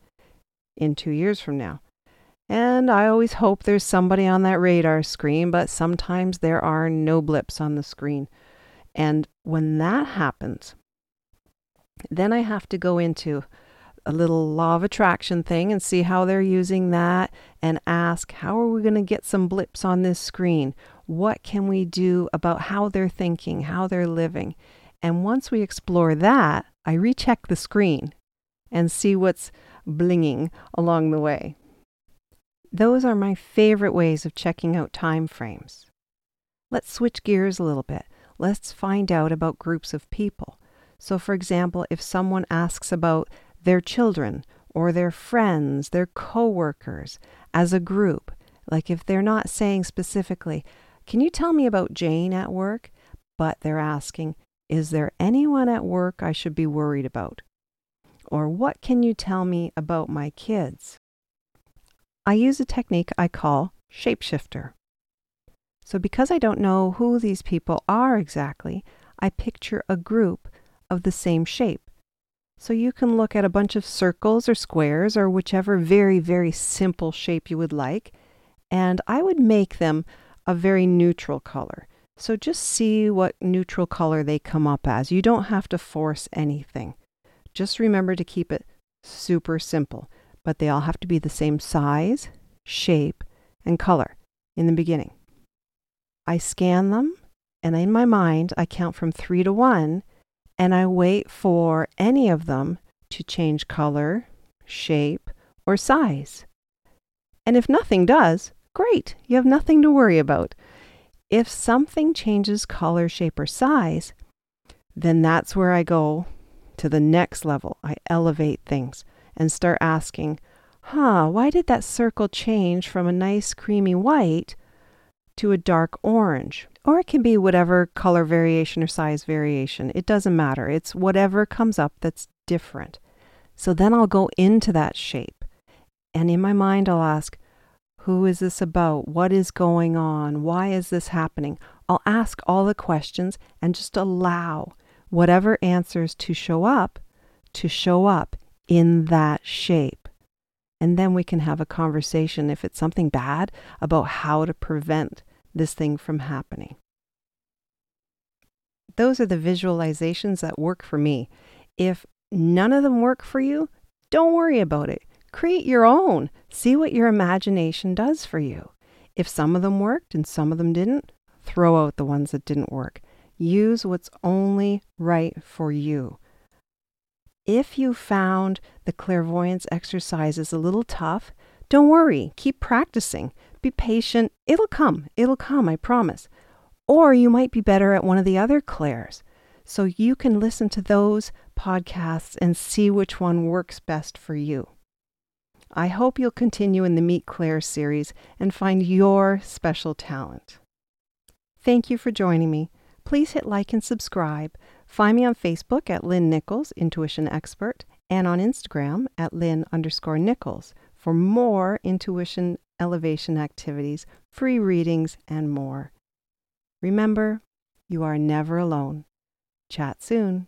in 0.78 0.96
two 0.96 1.12
years 1.12 1.40
from 1.40 1.58
now. 1.58 1.82
And 2.48 2.90
I 2.90 3.08
always 3.08 3.34
hope 3.34 3.64
there's 3.64 3.84
somebody 3.84 4.26
on 4.26 4.42
that 4.44 4.60
radar 4.60 5.04
screen, 5.04 5.52
but 5.52 5.70
sometimes 5.70 6.40
there 6.40 6.64
are 6.64 6.90
no 6.90 7.22
blips 7.22 7.62
on 7.62 7.76
the 7.76 7.84
screen. 7.84 8.28
And 8.96 9.28
when 9.44 9.78
that 9.78 10.08
happens, 10.08 10.74
then 12.10 12.34
I 12.34 12.40
have 12.40 12.68
to 12.70 12.78
go 12.78 12.98
into 12.98 13.44
a 14.06 14.12
little 14.12 14.52
law 14.52 14.76
of 14.76 14.84
attraction 14.84 15.44
thing 15.44 15.72
and 15.72 15.82
see 15.82 16.02
how 16.02 16.26
they're 16.26 16.42
using 16.42 16.90
that 16.90 17.32
and 17.62 17.80
ask, 17.86 18.32
how 18.32 18.60
are 18.60 18.68
we 18.68 18.82
going 18.82 18.96
to 18.96 19.02
get 19.02 19.26
some 19.26 19.48
blips 19.48 19.86
on 19.86 20.02
this 20.02 20.20
screen? 20.20 20.74
What 21.06 21.44
can 21.44 21.68
we 21.68 21.86
do 21.86 22.30
about 22.34 22.62
how 22.62 22.90
they're 22.90 23.10
thinking, 23.10 23.62
how 23.64 23.86
they're 23.88 24.08
living? 24.08 24.56
And 25.02 25.24
once 25.24 25.52
we 25.52 25.62
explore 25.62 26.16
that, 26.16 26.66
I 26.86 26.94
recheck 26.94 27.48
the 27.48 27.56
screen 27.56 28.14
and 28.72 28.92
see 28.92 29.16
what's 29.16 29.52
blinging 29.88 30.50
along 30.74 31.12
the 31.12 31.20
way. 31.20 31.56
Those 32.72 33.04
are 33.04 33.16
my 33.16 33.34
favorite 33.34 33.94
ways 33.94 34.26
of 34.26 34.36
checking 34.36 34.76
out 34.76 34.94
time 34.94 35.28
frames. 35.28 35.88
Let's 36.70 36.92
switch 36.92 37.24
gears 37.24 37.58
a 37.58 37.64
little 37.64 37.84
bit. 37.84 38.06
Let's 38.38 38.72
find 38.72 39.12
out 39.12 39.32
about 39.32 39.58
groups 39.58 39.94
of 39.94 40.10
people. 40.12 40.60
So, 41.00 41.18
for 41.18 41.34
example, 41.34 41.86
if 41.90 42.02
someone 42.02 42.46
asks 42.52 42.92
about 42.92 43.30
their 43.62 43.82
children 43.82 44.44
or 44.76 44.92
their 44.92 45.12
friends, 45.12 45.90
their 45.90 46.06
coworkers 46.06 47.20
as 47.54 47.74
a 47.74 47.80
group, 47.80 48.32
like 48.70 48.90
if 48.90 49.06
they're 49.06 49.22
not 49.22 49.50
saying 49.50 49.86
specifically, 49.86 50.64
Can 51.08 51.22
you 51.22 51.32
tell 51.32 51.54
me 51.54 51.66
about 51.66 51.96
Jane 51.96 52.36
at 52.36 52.52
work? 52.52 52.92
But 53.36 53.62
they're 53.62 53.80
asking, 53.80 54.36
Is 54.70 54.92
there 54.92 55.12
anyone 55.20 55.68
at 55.68 55.84
work 55.84 56.22
I 56.22 56.32
should 56.32 56.54
be 56.54 56.68
worried 56.68 57.06
about? 57.06 57.42
Or 58.28 58.48
what 58.48 58.82
can 58.82 59.02
you 59.02 59.16
tell 59.16 59.44
me 59.44 59.74
about 59.76 60.10
my 60.10 60.30
kids? 60.30 60.98
I 62.24 62.34
use 62.34 62.60
a 62.60 62.66
technique 62.66 63.10
I 63.18 63.28
call 63.28 63.74
shapeshifter. 63.92 64.74
So, 65.84 65.98
because 65.98 66.30
I 66.30 66.38
don't 66.38 66.60
know 66.60 66.92
who 66.92 67.18
these 67.18 67.42
people 67.42 67.84
are 67.90 68.16
exactly, 68.20 68.84
I 69.20 69.32
picture 69.32 69.84
a 69.90 69.98
group 69.98 70.48
of 70.88 71.02
the 71.02 71.12
same 71.12 71.46
shape. 71.46 71.90
So, 72.60 72.72
you 72.72 72.92
can 72.92 73.18
look 73.18 73.36
at 73.36 73.44
a 73.44 73.50
bunch 73.50 73.76
of 73.76 73.84
circles 73.84 74.48
or 74.48 74.54
squares 74.54 75.18
or 75.18 75.28
whichever 75.32 75.78
very, 75.78 76.20
very 76.20 76.52
simple 76.52 77.12
shape 77.12 77.50
you 77.50 77.58
would 77.58 77.74
like, 77.74 78.12
and 78.70 79.02
I 79.08 79.24
would 79.24 79.40
make 79.40 79.80
them 79.80 80.06
a 80.46 80.54
very 80.54 80.86
neutral 80.86 81.40
color. 81.40 81.88
So, 82.20 82.36
just 82.36 82.62
see 82.62 83.10
what 83.10 83.36
neutral 83.42 83.88
color 83.88 84.24
they 84.24 84.40
come 84.40 84.68
up 84.68 84.86
as. 84.86 85.12
You 85.12 85.22
don't 85.22 85.46
have 85.46 85.68
to 85.70 85.78
force 85.78 86.28
anything. 86.34 86.96
Just 87.54 87.80
remember 87.80 88.16
to 88.16 88.24
keep 88.24 88.52
it 88.52 88.66
super 89.04 89.58
simple 89.58 90.10
but 90.44 90.60
they 90.60 90.70
all 90.70 90.82
have 90.82 91.00
to 91.00 91.08
be 91.08 91.20
the 91.20 91.30
same 91.30 91.60
size, 91.60 92.30
shape, 92.66 93.24
and 93.66 93.78
color 93.78 94.16
in 94.56 94.68
the 94.68 94.74
beginning. 94.74 95.12
I 96.26 96.38
scan 96.38 96.92
them, 96.92 97.16
and 97.64 97.76
in 97.76 97.92
my 97.92 98.06
mind, 98.06 98.54
I 98.58 98.66
count 98.66 98.96
from 98.96 99.12
three 99.12 99.44
to 99.44 99.54
one, 99.54 100.04
and 100.58 100.74
I 100.74 100.86
wait 100.86 101.30
for 101.30 101.88
any 101.98 102.30
of 102.30 102.46
them 102.46 102.80
to 103.12 103.24
change 103.24 103.68
color, 103.68 104.28
shape, 104.66 105.30
or 105.66 105.78
size. 105.78 106.46
And 107.46 107.58
if 107.58 107.70
nothing 107.70 108.06
does, 108.06 108.52
great, 108.74 109.16
you 109.26 109.36
have 109.36 109.46
nothing 109.46 109.82
to 109.82 109.92
worry 109.92 110.20
about. 110.20 110.56
If 111.30 111.48
something 111.48 112.14
changes 112.14 112.66
color, 112.66 113.08
shape, 113.08 113.40
or 113.40 113.46
size, 113.46 114.14
then 114.96 115.22
that's 115.22 115.56
where 115.56 115.72
I 115.72 115.84
go 115.84 116.26
to 116.78 116.90
the 116.90 117.00
next 117.00 117.46
level. 117.46 117.78
I 117.84 117.96
elevate 118.10 118.62
things 118.66 119.06
and 119.38 119.52
start 119.52 119.78
asking, 119.80 120.40
huh, 120.82 121.28
why 121.28 121.50
did 121.50 121.68
that 121.68 121.84
circle 121.84 122.28
change 122.28 122.90
from 122.90 123.08
a 123.08 123.12
nice 123.12 123.54
creamy 123.54 123.94
white 123.96 124.56
to 125.38 125.52
a 125.52 125.58
dark 125.58 126.00
orange? 126.02 126.68
Or 126.84 127.00
it 127.00 127.08
can 127.08 127.22
be 127.22 127.38
whatever 127.38 127.92
color 127.94 128.26
variation 128.26 128.82
or 128.82 128.88
size 128.88 129.24
variation. 129.24 129.92
It 129.94 130.06
doesn't 130.06 130.36
matter. 130.36 130.68
It's 130.70 130.96
whatever 130.96 131.46
comes 131.46 131.78
up 131.78 131.94
that's 132.02 132.28
different. 132.48 132.98
So 133.56 133.74
then 133.74 133.94
I'll 133.94 134.08
go 134.08 134.30
into 134.38 134.74
that 134.74 134.96
shape. 134.96 135.46
And 136.14 136.32
in 136.32 136.42
my 136.42 136.54
mind, 136.54 136.90
I'll 136.90 137.04
ask, 137.04 137.38
who 138.00 138.26
is 138.26 138.40
this 138.40 138.62
about? 138.62 139.08
What 139.08 139.32
is 139.32 139.52
going 139.52 139.96
on? 139.96 140.44
Why 140.44 140.68
is 140.70 140.90
this 140.90 141.10
happening? 141.10 141.60
I'll 141.88 142.02
ask 142.06 142.42
all 142.48 142.66
the 142.66 142.76
questions 142.76 143.38
and 143.62 143.76
just 143.76 143.98
allow 143.98 144.74
whatever 145.10 145.58
answers 145.62 146.14
to 146.16 146.34
show 146.34 146.66
up 146.66 147.00
to 147.54 147.68
show 147.68 148.06
up 148.06 148.36
in 148.68 149.06
that 149.06 149.46
shape. 149.46 150.08
And 150.82 150.98
then 150.98 151.14
we 151.14 151.24
can 151.24 151.40
have 151.40 151.60
a 151.60 151.66
conversation, 151.66 152.50
if 152.50 152.64
it's 152.64 152.80
something 152.80 153.10
bad, 153.10 153.52
about 153.82 154.04
how 154.04 154.46
to 154.46 154.54
prevent 154.54 155.24
this 155.54 155.74
thing 155.74 155.98
from 155.98 156.20
happening. 156.20 156.76
Those 158.96 159.20
are 159.20 159.26
the 159.26 159.38
visualizations 159.38 160.40
that 160.42 160.60
work 160.60 160.84
for 160.84 160.98
me. 160.98 161.30
If 161.78 162.06
none 162.32 162.72
of 162.72 162.84
them 162.84 163.02
work 163.02 163.24
for 163.24 163.40
you, 163.40 163.70
don't 164.10 164.34
worry 164.34 164.60
about 164.60 164.90
it. 164.90 165.04
Create 165.32 165.66
your 165.66 165.86
own. 165.86 166.30
See 166.50 166.76
what 166.76 166.94
your 166.94 167.08
imagination 167.08 167.96
does 167.96 168.26
for 168.26 168.40
you. 168.40 168.72
If 169.16 169.28
some 169.28 169.56
of 169.56 169.62
them 169.62 169.80
worked 169.80 170.16
and 170.16 170.26
some 170.26 170.52
of 170.52 170.58
them 170.58 170.74
didn't, 170.74 171.12
throw 171.44 171.86
out 171.86 171.98
the 171.98 172.06
ones 172.06 172.32
that 172.32 172.46
didn't 172.46 172.72
work. 172.72 173.02
Use 173.38 173.86
what's 173.86 174.10
only 174.24 174.82
right 174.98 175.42
for 175.44 175.72
you. 175.72 176.20
If 177.46 177.78
you 177.80 177.94
found 177.94 178.60
the 178.86 178.92
clairvoyance 178.92 179.66
exercises 179.72 180.54
a 180.54 180.58
little 180.58 180.84
tough, 180.84 181.32
don't 181.70 181.88
worry. 181.88 182.34
Keep 182.36 182.60
practicing. 182.60 183.32
Be 183.62 183.72
patient. 183.72 184.32
It'll 184.46 184.68
come. 184.68 185.08
It'll 185.16 185.36
come, 185.36 185.70
I 185.70 185.76
promise. 185.76 186.28
Or 186.88 187.14
you 187.14 187.30
might 187.30 187.52
be 187.52 187.62
better 187.62 187.94
at 187.94 188.04
one 188.04 188.18
of 188.18 188.26
the 188.26 188.38
other 188.38 188.62
clairs. 188.62 189.24
So 189.64 189.84
you 189.84 190.16
can 190.16 190.40
listen 190.40 190.70
to 190.70 190.82
those 190.82 191.32
podcasts 191.58 192.36
and 192.42 192.58
see 192.58 192.90
which 192.90 193.20
one 193.20 193.46
works 193.46 193.80
best 193.80 194.18
for 194.18 194.36
you. 194.36 194.68
I 195.74 195.88
hope 195.88 196.18
you'll 196.18 196.32
continue 196.32 196.84
in 196.84 196.96
the 196.96 197.02
Meet 197.02 197.26
Claire 197.26 197.62
series 197.62 198.14
and 198.40 198.54
find 198.54 198.82
your 198.82 199.40
special 199.44 199.94
talent. 199.94 200.60
Thank 201.62 201.90
you 201.90 201.98
for 201.98 202.12
joining 202.12 202.50
me. 202.50 202.72
Please 203.04 203.32
hit 203.32 203.46
like 203.46 203.74
and 203.74 203.84
subscribe. 203.84 204.56
Find 204.88 205.16
me 205.16 205.26
on 205.26 205.36
Facebook 205.36 205.90
at 205.90 206.04
Lynn 206.04 206.30
Nichols, 206.30 206.72
Intuition 206.74 207.28
Expert, 207.28 207.86
and 208.10 208.28
on 208.28 208.40
Instagram 208.40 209.06
at 209.18 209.34
Lynn 209.34 209.66
underscore 209.72 210.18
Nichols 210.18 210.74
for 210.96 211.14
more 211.14 211.80
intuition 211.84 212.58
elevation 212.80 213.38
activities, 213.38 214.06
free 214.32 214.58
readings, 214.58 215.18
and 215.28 215.52
more. 215.52 215.92
Remember, 216.82 217.42
you 217.88 218.04
are 218.04 218.18
never 218.18 218.58
alone. 218.58 219.06
Chat 219.70 220.02
soon. 220.02 220.48